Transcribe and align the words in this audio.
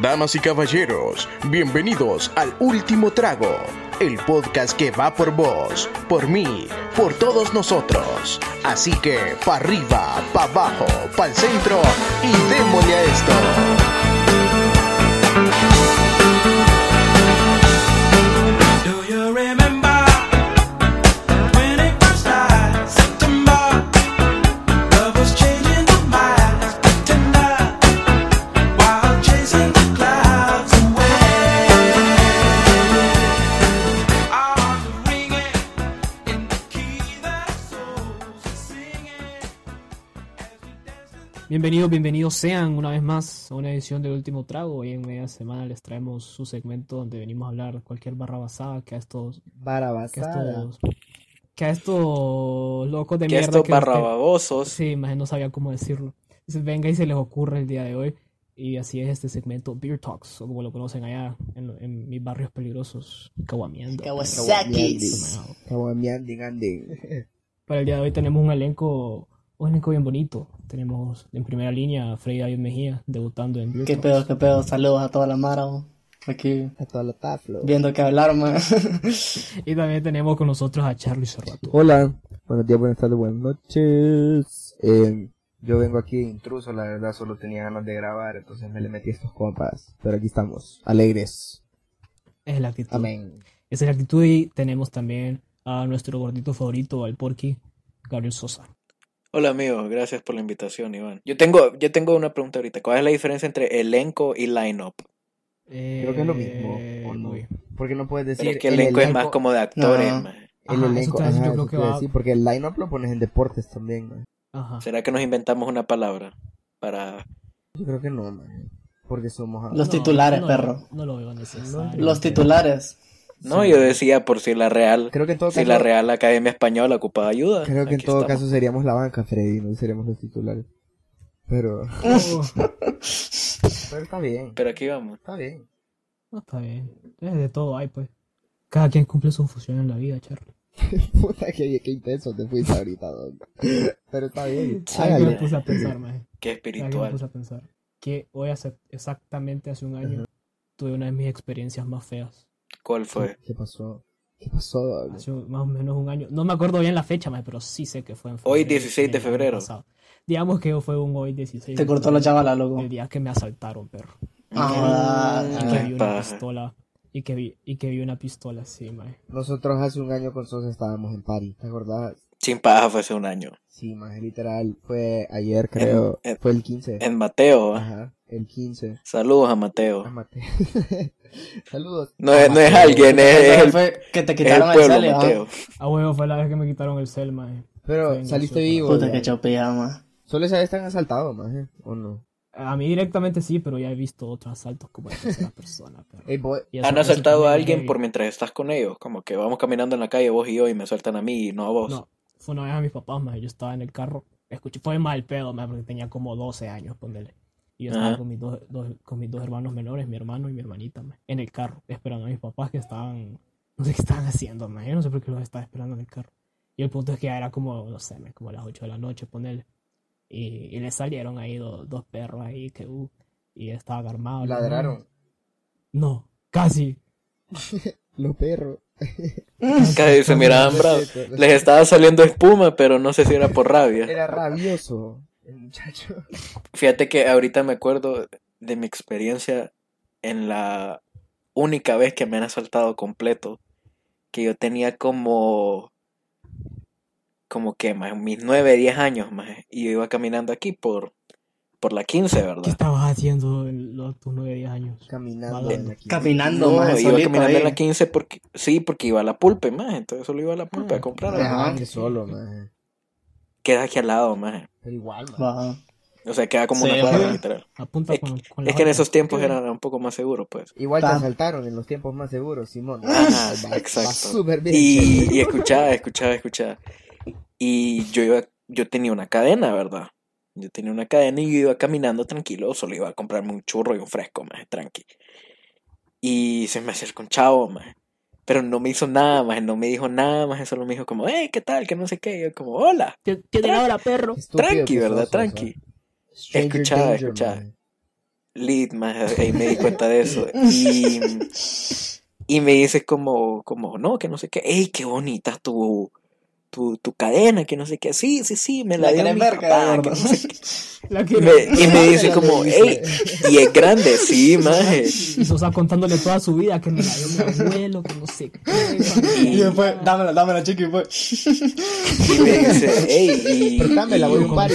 Damas 0.00 0.34
y 0.34 0.40
caballeros, 0.40 1.28
bienvenidos 1.48 2.30
al 2.34 2.54
Último 2.58 3.10
Trago, 3.10 3.56
el 3.98 4.18
podcast 4.18 4.76
que 4.76 4.90
va 4.90 5.14
por 5.14 5.30
vos, 5.30 5.88
por 6.08 6.28
mí, 6.28 6.68
por 6.94 7.14
todos 7.14 7.54
nosotros. 7.54 8.38
Así 8.62 8.92
que, 9.00 9.36
pa' 9.44 9.56
arriba, 9.56 10.22
pa' 10.32 10.44
abajo, 10.44 10.86
pa' 11.16 11.28
el 11.28 11.34
centro 11.34 11.80
y 12.22 12.52
démosle 12.52 12.94
a 12.94 13.02
esto. 13.04 13.85
Bienvenidos, 41.56 41.88
bienvenidos 41.88 42.34
sean 42.34 42.76
una 42.76 42.90
vez 42.90 43.02
más 43.02 43.50
a 43.50 43.54
una 43.54 43.72
edición 43.72 44.02
del 44.02 44.12
último 44.12 44.44
trago. 44.44 44.74
Hoy 44.76 44.90
en 44.90 45.00
media 45.00 45.26
semana 45.26 45.64
les 45.64 45.80
traemos 45.80 46.22
su 46.22 46.44
segmento 46.44 46.96
donde 46.96 47.18
venimos 47.18 47.46
a 47.46 47.48
hablar 47.48 47.80
cualquier 47.82 48.14
barra 48.14 48.36
basada 48.36 48.82
que 48.82 48.94
a 48.94 48.98
estos, 48.98 49.40
que 49.40 49.48
a 49.48 49.64
Barabasada. 49.64 50.64
estos, 50.64 50.78
que 51.54 51.64
a 51.64 51.70
estos 51.70 52.88
locos 52.90 53.18
de 53.18 53.26
Que 53.28 53.36
mierda 53.36 53.46
estos 53.46 53.62
que- 53.62 53.72
barrababosos. 53.72 54.68
Sí, 54.68 54.96
más 54.96 55.16
no 55.16 55.24
sabía 55.24 55.48
cómo 55.48 55.70
decirlo. 55.70 56.12
Dice, 56.46 56.60
venga 56.60 56.90
y 56.90 56.94
se 56.94 57.06
les 57.06 57.16
ocurre 57.16 57.60
el 57.60 57.66
día 57.66 57.84
de 57.84 57.96
hoy. 57.96 58.14
Y 58.54 58.76
así 58.76 59.00
es 59.00 59.08
este 59.08 59.30
segmento 59.30 59.74
Beer 59.74 59.98
Talks, 59.98 60.42
o 60.42 60.46
como 60.46 60.62
lo 60.62 60.70
conocen 60.70 61.04
allá 61.04 61.38
en, 61.54 61.72
en 61.80 62.06
mis 62.06 62.22
barrios 62.22 62.50
peligrosos, 62.50 63.32
Caguamiendo. 63.46 64.04
Kawasakis. 64.04 65.40
Kawamiandi, 65.70 66.36
Gandhi. 66.36 66.84
Para 67.64 67.80
el 67.80 67.86
día 67.86 67.94
de 67.96 68.02
hoy 68.02 68.12
tenemos 68.12 68.44
un 68.44 68.50
elenco, 68.52 69.26
un 69.58 69.68
elenco 69.70 69.90
bien 69.90 70.04
bonito. 70.04 70.48
Tenemos 70.66 71.26
en 71.32 71.44
primera 71.44 71.70
línea 71.70 72.12
a 72.12 72.16
Freddy 72.16 72.40
David 72.40 72.58
Mejía, 72.58 73.02
debutando 73.06 73.60
en 73.60 73.72
Beer 73.72 73.84
¿Qué 73.86 73.96
pedo, 73.96 74.26
qué 74.26 74.36
pedo? 74.36 74.62
Saludos 74.62 75.02
a 75.02 75.08
toda 75.08 75.26
la 75.26 75.36
Mara. 75.36 75.64
Aquí 76.28 76.68
A 76.78 76.86
toda 76.86 77.04
la 77.04 77.12
taflo. 77.12 77.60
viendo 77.62 77.92
que 77.92 78.02
hablar, 78.02 78.34
man. 78.34 78.56
Y 79.64 79.76
también 79.76 80.02
tenemos 80.02 80.36
con 80.36 80.48
nosotros 80.48 80.84
a 80.84 80.94
Charlie 80.96 81.26
Cerrato. 81.26 81.70
Hola. 81.72 82.12
Buenos 82.48 82.66
días, 82.66 82.78
buenas 82.78 82.98
tardes, 82.98 83.16
buenas 83.16 83.40
noches. 83.40 84.76
Eh, 84.82 85.28
yo 85.60 85.78
vengo 85.78 85.98
aquí 85.98 86.16
de 86.16 86.22
intruso, 86.30 86.72
la 86.72 86.82
verdad, 86.84 87.12
solo 87.12 87.36
tenía 87.36 87.64
ganas 87.64 87.84
de 87.84 87.94
grabar, 87.94 88.36
entonces 88.36 88.68
me 88.70 88.80
le 88.80 88.88
metí 88.88 89.10
a 89.10 89.12
estos 89.12 89.32
compas. 89.32 89.94
Pero 90.02 90.16
aquí 90.16 90.26
estamos, 90.26 90.80
alegres. 90.84 91.62
Es 92.44 92.60
la 92.60 92.68
actitud. 92.68 92.94
Amén. 92.94 93.40
Esa 93.70 93.84
es 93.84 93.88
la 93.88 93.92
actitud 93.92 94.24
y 94.24 94.46
tenemos 94.54 94.90
también 94.90 95.42
a 95.64 95.86
nuestro 95.86 96.18
gordito 96.18 96.54
favorito, 96.54 97.04
al 97.04 97.16
Porky, 97.16 97.56
Gabriel 98.08 98.32
Sosa. 98.32 98.64
Hola 99.36 99.50
amigos, 99.50 99.90
gracias 99.90 100.22
por 100.22 100.34
la 100.34 100.40
invitación, 100.40 100.94
Iván. 100.94 101.20
Yo 101.26 101.36
tengo, 101.36 101.76
yo 101.78 101.92
tengo 101.92 102.16
una 102.16 102.32
pregunta 102.32 102.58
ahorita. 102.58 102.80
¿Cuál 102.80 102.96
es 102.96 103.04
la 103.04 103.10
diferencia 103.10 103.44
entre 103.44 103.80
elenco 103.80 104.32
y 104.34 104.46
line-up? 104.46 104.94
Creo 105.68 106.14
que 106.14 106.22
es 106.22 106.26
lo 106.26 106.32
mismo, 106.32 106.76
Eh, 106.80 107.04
¿o 107.06 107.12
no? 107.14 107.34
Porque 107.76 107.94
no 107.94 108.08
puedes 108.08 108.26
decir. 108.26 108.46
Pero 108.46 108.50
es 108.52 108.58
que 108.62 108.68
el 108.68 108.80
elenco 108.80 109.00
es 109.00 109.12
más 109.12 109.26
como 109.26 109.52
de 109.52 109.58
actores, 109.58 110.10
No. 110.10 110.30
El 110.30 110.82
Ajá, 110.82 110.86
elenco, 110.86 111.22
ajá, 111.22 111.46
yo 111.46 111.52
creo 111.52 111.66
que 111.68 111.76
va- 111.76 111.92
decir, 111.92 112.10
porque 112.10 112.32
el 112.32 112.44
line-up 112.44 112.78
lo 112.78 112.88
pones 112.88 113.12
en 113.12 113.18
deportes 113.18 113.68
también, 113.68 114.08
man. 114.08 114.24
Ajá. 114.54 114.80
¿Será 114.80 115.02
que 115.02 115.12
nos 115.12 115.20
inventamos 115.20 115.68
una 115.68 115.82
palabra 115.86 116.32
para... 116.80 117.26
Yo 117.78 117.84
creo 117.84 118.00
que 118.00 118.08
no, 118.08 118.22
man. 118.32 118.70
Porque 119.06 119.28
somos. 119.28 119.70
Los 119.76 119.88
No, 119.88 119.92
titulares, 119.92 120.40
no, 120.40 120.46
perro. 120.46 120.88
No 120.92 121.04
lo 121.04 121.18
veo 121.18 121.34
necesario. 121.34 121.92
Los 122.02 122.20
titulares. 122.22 122.98
No, 123.40 123.64
yo 123.64 123.78
decía 123.78 124.24
por 124.24 124.40
si 124.40 124.54
la 124.54 124.68
Real, 124.68 125.10
Creo 125.12 125.26
que 125.26 125.32
en 125.32 125.38
todo 125.38 125.50
si 125.50 125.60
caso. 125.60 125.68
la 125.68 125.78
Real 125.78 126.08
Academia 126.10 126.50
Española 126.50 126.96
ocupaba 126.96 127.28
ayuda. 127.28 127.64
Creo 127.64 127.86
que 127.86 127.94
en 127.94 128.00
todo 128.00 128.22
estamos. 128.22 128.40
caso 128.42 128.50
seríamos 128.50 128.84
la 128.84 128.94
banca, 128.94 129.24
Freddy, 129.24 129.60
no 129.60 129.74
seríamos 129.74 130.06
los 130.06 130.18
titulares. 130.18 130.64
Pero. 131.46 131.82
Pero 133.90 134.02
está 134.02 134.18
bien. 134.20 134.52
Pero 134.54 134.70
aquí 134.70 134.88
vamos. 134.88 135.18
Está 135.18 135.36
bien. 135.36 135.68
no, 136.30 136.38
está 136.40 136.58
bien. 136.58 136.90
De 137.20 137.48
todo 137.48 137.76
hay, 137.76 137.88
pues. 137.88 138.08
Cada 138.68 138.88
quien 138.90 139.04
cumple 139.04 139.30
su 139.30 139.46
función 139.46 139.78
en 139.78 139.88
la 139.88 139.96
vida, 139.96 140.18
Charlie. 140.20 140.54
Puta, 141.20 141.46
qué, 141.52 141.80
qué 141.82 141.90
intenso 141.90 142.34
te 142.34 142.46
fuiste 142.48 142.72
ahorita, 142.72 143.06
don. 143.10 143.38
Pero 144.10 144.26
está 144.26 144.46
bien. 144.46 144.84
¿Sabes 144.86 145.18
qué 145.18 145.24
me 145.24 145.32
puse 145.36 145.56
a 145.56 145.60
pensar, 145.64 145.98
maje? 145.98 146.26
Qué 146.40 146.48
¿Sabes 146.50 146.62
qué 146.62 146.72
me 146.72 146.78
espiritual. 146.80 147.12
puse 147.12 147.24
a 147.24 147.28
pensar? 147.28 147.62
Que 148.00 148.28
hoy, 148.32 148.50
hace 148.50 148.76
exactamente 148.90 149.70
hace 149.70 149.86
un 149.86 149.96
año, 149.96 150.24
tuve 150.76 150.92
una 150.92 151.06
de 151.06 151.12
mis 151.12 151.28
experiencias 151.28 151.86
más 151.86 152.04
feas. 152.04 152.45
¿Cuál 152.86 153.04
fue? 153.04 153.36
¿Qué 153.42 153.52
pasó? 153.52 154.04
¿Qué 154.38 154.48
pasó? 154.48 155.10
Hace 155.12 155.32
más 155.32 155.62
o 155.62 155.66
menos 155.66 155.96
un 155.96 156.08
año. 156.08 156.28
No 156.30 156.44
me 156.44 156.52
acuerdo 156.52 156.78
bien 156.78 156.94
la 156.94 157.02
fecha, 157.02 157.30
maje, 157.30 157.42
pero 157.42 157.60
sí 157.60 157.84
sé 157.84 158.04
que 158.04 158.14
fue 158.14 158.30
en 158.30 158.36
Hoy, 158.44 158.60
febrero 158.60 158.68
16 158.80 159.10
de 159.10 159.20
febrero. 159.20 159.58
Digamos 160.24 160.60
que 160.60 160.80
fue 160.80 160.96
un 160.96 161.16
hoy 161.16 161.32
16 161.32 161.76
Te 161.76 161.84
cortó 161.84 162.12
la 162.12 162.20
chavala, 162.20 162.54
loco. 162.54 162.78
El 162.78 162.88
día 162.88 163.08
que 163.08 163.18
me 163.18 163.30
asaltaron, 163.30 163.88
perro. 163.88 164.14
Ah, 164.52 165.44
Y 165.50 165.64
que 165.66 165.66
qué 165.66 165.82
vi 165.82 165.92
una 165.94 166.18
pistola. 166.18 166.74
Y 167.12 167.22
que 167.22 167.34
vi, 167.34 167.58
y 167.64 167.76
que 167.76 167.90
vi 167.90 168.00
una 168.00 168.20
pistola, 168.20 168.64
sí, 168.64 168.88
maje. 168.92 169.18
Nosotros 169.26 169.82
hace 169.82 170.00
un 170.00 170.12
año 170.12 170.32
con 170.32 170.46
Sosa 170.46 170.70
estábamos 170.70 171.12
en 171.12 171.24
París, 171.24 171.56
¿te 171.56 171.66
acordás? 171.66 172.14
Sin 172.46 172.60
paja 172.60 172.88
fue 172.90 173.00
hace 173.00 173.12
un 173.12 173.26
año. 173.26 173.50
Sí, 173.66 173.96
más 173.96 174.16
literal. 174.20 174.76
Fue 174.84 175.26
ayer, 175.32 175.68
creo. 175.68 176.20
en- 176.22 176.36
fue 176.36 176.52
el 176.52 176.62
15. 176.62 176.98
En 177.00 177.16
Mateo. 177.16 177.74
Ajá, 177.74 178.14
el 178.28 178.46
15. 178.46 179.00
Saludos 179.02 179.50
a 179.50 179.56
Mateo. 179.56 180.04
Ah, 180.06 180.10
Mate. 180.10 180.42
Saludos. 181.70 182.14
No 182.18 182.32
es, 182.32 182.48
no 182.48 182.60
es 182.60 182.72
alguien, 182.72 183.18
es, 183.18 183.34
es 183.36 183.62
el, 183.64 183.72
fue 183.72 184.00
que 184.12 184.22
te 184.22 184.32
el 184.32 184.46
el, 184.46 184.62
pueblo, 184.62 184.94
cel, 184.94 185.08
¿ah? 185.12 185.16
Mateo. 185.16 185.46
A 185.80 185.88
huevo 185.88 186.14
fue 186.14 186.28
la 186.28 186.36
vez 186.36 186.48
que 186.48 186.54
me 186.54 186.66
quitaron 186.68 187.00
el 187.00 187.08
cel, 187.08 187.32
maje. 187.32 187.64
Pero 187.84 188.24
saliste 188.24 188.60
eso, 188.60 188.70
vivo. 188.72 188.88
Puta 188.90 189.10
que 189.10 189.22
chopilla, 189.22 189.70
man. 189.72 190.06
Solo 190.24 190.46
esa 190.46 190.54
vez 190.56 190.64
están 190.64 190.84
asaltados, 190.84 191.34
más, 191.36 191.52
¿eh? 191.52 191.66
¿O 191.82 191.96
no? 191.96 192.24
A 192.52 192.76
mí 192.76 192.86
directamente 192.88 193.42
sí, 193.42 193.58
pero 193.58 193.76
ya 193.78 193.90
he 193.90 193.94
visto 193.96 194.28
otros 194.28 194.52
asaltos 194.52 194.88
como 194.90 195.10
de 195.10 195.16
tercera 195.16 195.50
persona, 195.56 196.06
eso- 196.26 196.86
Han 196.86 196.98
asaltado 196.98 197.48
a 197.48 197.52
alguien 197.54 197.78
heavy. 197.80 197.86
por 197.88 197.98
mientras 197.98 198.28
estás 198.28 198.52
con 198.52 198.70
ellos. 198.70 198.98
Como 198.98 199.22
que 199.22 199.36
vamos 199.36 199.58
caminando 199.58 199.94
en 199.96 200.00
la 200.00 200.08
calle 200.08 200.30
vos 200.30 200.48
y 200.48 200.54
yo 200.54 200.68
y 200.68 200.74
me 200.74 200.86
sueltan 200.86 201.16
a 201.16 201.22
mí 201.22 201.48
y 201.48 201.52
no 201.52 201.66
a 201.66 201.70
vos. 201.70 201.90
No, 201.90 202.08
fue 202.46 202.52
una 202.54 202.64
vez 202.64 202.72
a 202.72 202.80
mis 202.80 202.90
papás, 202.92 203.22
maje. 203.22 203.40
Yo 203.42 203.46
estaba 203.48 203.74
en 203.74 203.82
el 203.82 203.92
carro. 203.92 204.24
Escuché, 204.48 204.80
fue 204.82 204.98
mal 204.98 205.24
pedo, 205.24 205.52
maje, 205.52 205.68
porque 205.68 205.82
tenía 205.82 206.08
como 206.08 206.34
12 206.36 206.68
años, 206.68 206.96
ponele. 206.96 207.34
Y 207.76 207.84
yo 207.86 207.90
estaba 207.92 208.16
con 208.16 208.28
mis, 208.28 208.38
dos, 208.40 208.60
dos- 208.70 208.94
con 209.02 209.18
mis 209.18 209.30
dos 209.30 209.42
hermanos 209.42 209.72
menores, 209.74 210.08
mi 210.08 210.16
hermano 210.16 210.48
y 210.48 210.54
mi 210.54 210.60
hermanita, 210.60 211.02
maje, 211.02 211.20
en 211.26 211.40
el 211.40 211.50
carro, 211.52 211.82
esperando 211.88 212.24
a 212.24 212.28
mis 212.28 212.38
papás 212.38 212.70
que 212.70 212.78
estaban, 212.78 213.38
no 213.76 213.84
sé 213.84 213.92
qué 213.92 214.00
estaban 214.00 214.24
haciendo. 214.26 214.66
Yo 214.68 214.94
no 214.94 215.02
sé 215.02 215.10
por 215.10 215.20
qué 215.20 215.30
los 215.30 215.42
estaba 215.42 215.62
esperando 215.64 215.94
en 215.94 216.00
el 216.00 216.06
carro. 216.06 216.30
Y 216.76 216.82
el 216.84 216.90
punto 216.90 217.12
es 217.12 217.18
que 217.18 217.26
ya 217.26 217.36
era 217.36 217.50
como, 217.50 217.90
no 217.90 217.98
sé, 217.98 218.18
maje, 218.18 218.32
como 218.32 218.52
las 218.52 218.64
8 218.64 218.84
de 218.84 218.88
la 218.88 218.98
noche, 218.98 219.26
ponele. 219.26 219.66
Y, 220.28 220.74
y 220.76 220.80
le 220.80 220.90
salieron 220.90 221.38
ahí 221.38 221.56
do- 221.56 221.84
dos 221.84 222.04
perros 222.04 222.40
ahí 222.44 222.70
que, 222.70 222.86
uh, 222.86 223.08
y 223.54 223.70
estaba 223.70 224.08
armado. 224.10 224.44
el 224.44 224.48
Ladraron. 224.50 225.06
No, 225.92 226.28
casi. 226.50 226.98
Los 228.16 228.36
perros. 228.36 228.78
Casi 229.96 230.24
se 230.24 230.36
miraban 230.36 230.76
bravos. 230.76 231.14
Les 231.30 231.52
estaba 231.52 231.84
saliendo 231.84 232.24
espuma, 232.24 232.76
pero 232.76 232.98
no 232.98 233.12
sé 233.12 233.24
si 233.24 233.34
era 233.34 233.48
por 233.48 233.70
rabia. 233.70 234.04
Era 234.04 234.26
rabioso 234.26 235.20
el 235.44 235.56
muchacho. 235.56 236.24
Fíjate 236.74 237.08
que 237.08 237.28
ahorita 237.28 237.62
me 237.62 237.74
acuerdo 237.74 238.26
de 238.60 238.76
mi 238.76 238.86
experiencia 238.86 239.72
en 240.22 240.48
la 240.48 241.02
única 241.54 241.96
vez 241.96 242.14
que 242.14 242.26
me 242.26 242.36
han 242.36 242.42
asaltado 242.42 242.96
completo. 242.96 243.60
Que 244.30 244.42
yo 244.42 244.54
tenía 244.54 244.96
como. 244.96 245.92
Como 247.48 247.74
que 247.74 247.94
más, 247.94 248.16
mis 248.16 248.42
9, 248.42 248.76
10 248.76 248.98
años 248.98 249.30
más. 249.30 249.48
Y 249.70 249.84
yo 249.84 249.90
iba 249.92 250.08
caminando 250.08 250.52
aquí 250.52 250.72
por, 250.72 251.14
por 251.80 251.92
la 251.92 252.04
15, 252.04 252.36
¿Qué 252.40 252.42
¿verdad? 252.46 252.68
estabas 252.68 253.10
haciendo 253.10 253.68
en 253.68 253.96
los, 253.96 254.18
tus 254.18 254.32
9, 254.32 254.54
10 254.54 254.70
años? 254.70 255.06
Caminando 255.08 255.70
en 255.70 255.88
la 255.88 255.94
quinta. 255.94 256.16
Caminando, 256.18 256.70
No, 256.70 256.76
más 256.78 257.00
iba 257.00 257.12
caminando 257.12 257.46
ahí. 257.46 257.56
en 257.56 257.64
la 257.64 257.74
15 257.74 258.06
porque. 258.06 258.40
Sí, 258.54 258.80
porque 258.80 259.08
iba 259.08 259.20
a 259.20 259.24
la 259.24 259.38
pulpe, 259.38 259.70
más. 259.70 259.94
Entonces 259.94 260.26
solo 260.26 260.40
iba 260.42 260.52
a 260.54 260.56
la 260.56 260.66
pulpe 260.66 260.94
Ah, 260.94 260.98
a 260.98 261.00
comprar. 261.00 261.40
Ajá. 261.40 261.74
que 261.76 261.86
solo, 261.86 262.26
man. 262.26 262.70
Queda 263.62 263.82
aquí 263.82 263.98
al 263.98 264.06
lado, 264.06 264.36
más. 264.36 264.68
Igual. 264.84 265.26
Va. 265.40 265.76
O 266.28 266.34
sea, 266.34 266.48
queda 266.48 266.66
como 266.66 266.84
Sí, 266.86 266.90
una 266.90 267.00
cuadra, 267.02 267.30
literal. 267.30 267.66
Apunta 267.76 268.14
Es, 268.14 268.20
con, 268.20 268.40
con 268.52 268.64
la 268.64 268.70
es 268.70 268.76
que 268.76 268.82
en 268.82 268.88
esos 268.88 269.10
tiempos 269.12 269.40
era 269.40 269.60
un 269.70 269.78
poco 269.78 270.00
más 270.00 270.12
seguro, 270.14 270.44
pues. 270.48 270.72
Igual 270.76 271.00
te 271.02 271.06
asaltaron 271.08 271.66
en 271.68 271.76
los 271.76 271.86
tiempos 271.86 272.14
más 272.14 272.30
seguros, 272.30 272.68
Simón. 272.70 273.00
Ajá, 273.04 273.52
Va- 273.64 273.70
va 273.70 273.76
exacto. 273.76 274.10
súper 274.10 274.60
bien. 274.60 274.74
Y, 274.76 275.36
y 275.36 275.40
escuchaba, 275.40 275.90
escuchaba, 275.90 276.32
escuchaba. 276.34 276.78
Y 277.58 278.04
yo 278.10 278.22
iba, 278.24 278.42
yo 278.66 278.88
tenía 278.88 279.12
una 279.12 279.28
cadena, 279.28 279.72
¿verdad? 279.72 280.08
Yo 280.58 280.70
tenía 280.70 280.90
una 280.90 281.04
cadena 281.04 281.42
y 281.42 281.52
yo 281.52 281.58
iba 281.58 281.78
caminando 281.78 282.24
tranquilo, 282.24 282.72
solo 282.72 282.94
iba 282.94 283.10
a 283.10 283.12
comprarme 283.12 283.52
un 283.52 283.62
churro 283.62 283.94
y 283.94 283.98
un 283.98 284.06
fresco, 284.06 284.42
más 284.44 284.66
tranqui. 284.68 285.04
Y 286.20 286.66
se 286.68 286.80
me 286.80 286.92
acercó 286.92 287.22
un 287.22 287.28
chavo, 287.28 287.68
más. 287.68 287.94
Pero 288.46 288.62
no 288.62 288.80
me 288.80 288.88
hizo 288.88 289.06
nada, 289.06 289.42
más, 289.42 289.62
no 289.62 289.76
me 289.76 289.88
dijo 289.88 290.08
nada, 290.08 290.46
más, 290.46 290.66
solo 290.66 290.86
me 290.86 290.94
dijo 290.94 291.04
como, 291.04 291.28
hey, 291.28 291.50
¿qué 291.52 291.60
tal? 291.60 291.86
Que 291.86 291.94
no 291.94 292.08
sé 292.08 292.18
qué. 292.18 292.38
Y 292.38 292.42
yo 292.42 292.54
como, 292.54 292.72
hola, 292.72 293.18
¿Qué 293.22 293.36
tiene 293.36 293.72
ahora, 293.72 293.98
perro? 293.98 294.34
Estúpido 294.34 294.68
tranqui, 294.68 294.96
¿verdad? 294.96 295.28
Tranqui. 295.28 295.74
Stranger 296.32 296.66
Escuchaba, 296.72 297.02
danger, 297.10 297.24
escuchaba. 297.28 297.56
man. 297.56 297.76
Maje, 298.94 299.42
ahí 299.42 299.52
me 299.52 299.66
di 299.68 299.76
cuenta 299.76 300.08
de 300.08 300.20
eso. 300.20 300.46
Y, 300.54 301.20
y 302.46 302.60
me 302.62 302.72
dice 302.72 303.04
como, 303.04 303.62
como, 303.64 303.98
no, 303.98 304.18
que 304.18 304.28
no 304.28 304.38
sé 304.38 304.48
qué, 304.48 304.62
ey, 304.64 304.88
qué 304.88 305.04
bonita 305.04 305.58
tu, 305.58 306.10
tu, 306.76 306.98
tu 306.98 307.14
cadena, 307.14 307.64
que 307.64 307.74
no 307.74 307.86
sé 307.86 307.96
qué. 307.96 308.12
Sí, 308.12 308.44
sí, 308.44 308.54
sí, 308.54 308.84
me 308.84 308.98
la, 308.98 309.10
La 309.10 309.22
dio 309.22 309.34
mi 309.34 309.40
ver, 309.40 309.54
papá, 309.54 310.02
que 310.02 310.10
no 310.10 310.14
sé 310.14 310.46
qué. 310.46 310.56
La 311.08 311.20
Y 311.22 311.24
que 311.24 311.40
me, 311.40 311.52
y 311.64 311.86
me 311.86 312.08
dice 312.10 312.30
como, 312.32 312.64
dice. 312.64 312.78
ey, 312.82 313.00
y 313.50 313.58
es 313.58 313.72
grande, 313.72 314.18
sí, 314.18 314.58
maje. 314.58 315.04
Y 315.38 315.44
Sosa 315.46 315.70
contándole 315.70 316.18
toda 316.18 316.38
su 316.38 316.54
vida, 316.54 316.78
que 316.78 316.90
me 316.90 317.02
la 317.02 317.14
dio 317.14 317.28
mi 317.28 317.68
abuelo, 317.68 318.02
que 318.02 318.14
no 318.16 318.26
sé 318.26 318.50
qué. 318.50 319.40
Y 319.40 319.56
después, 319.56 319.94
dámela, 320.04 320.34
dámela, 320.34 320.62
chiqui, 320.62 320.84
y 320.84 320.88
pues. 320.88 321.46
Y 321.46 322.40
me 322.40 322.58
dice, 322.58 323.06
ey, 323.08 323.76
y, 323.76 323.78
Préstame, 323.78 324.18
voy 324.18 324.42
a 324.42 324.46
un 324.46 324.54
par 324.54 324.70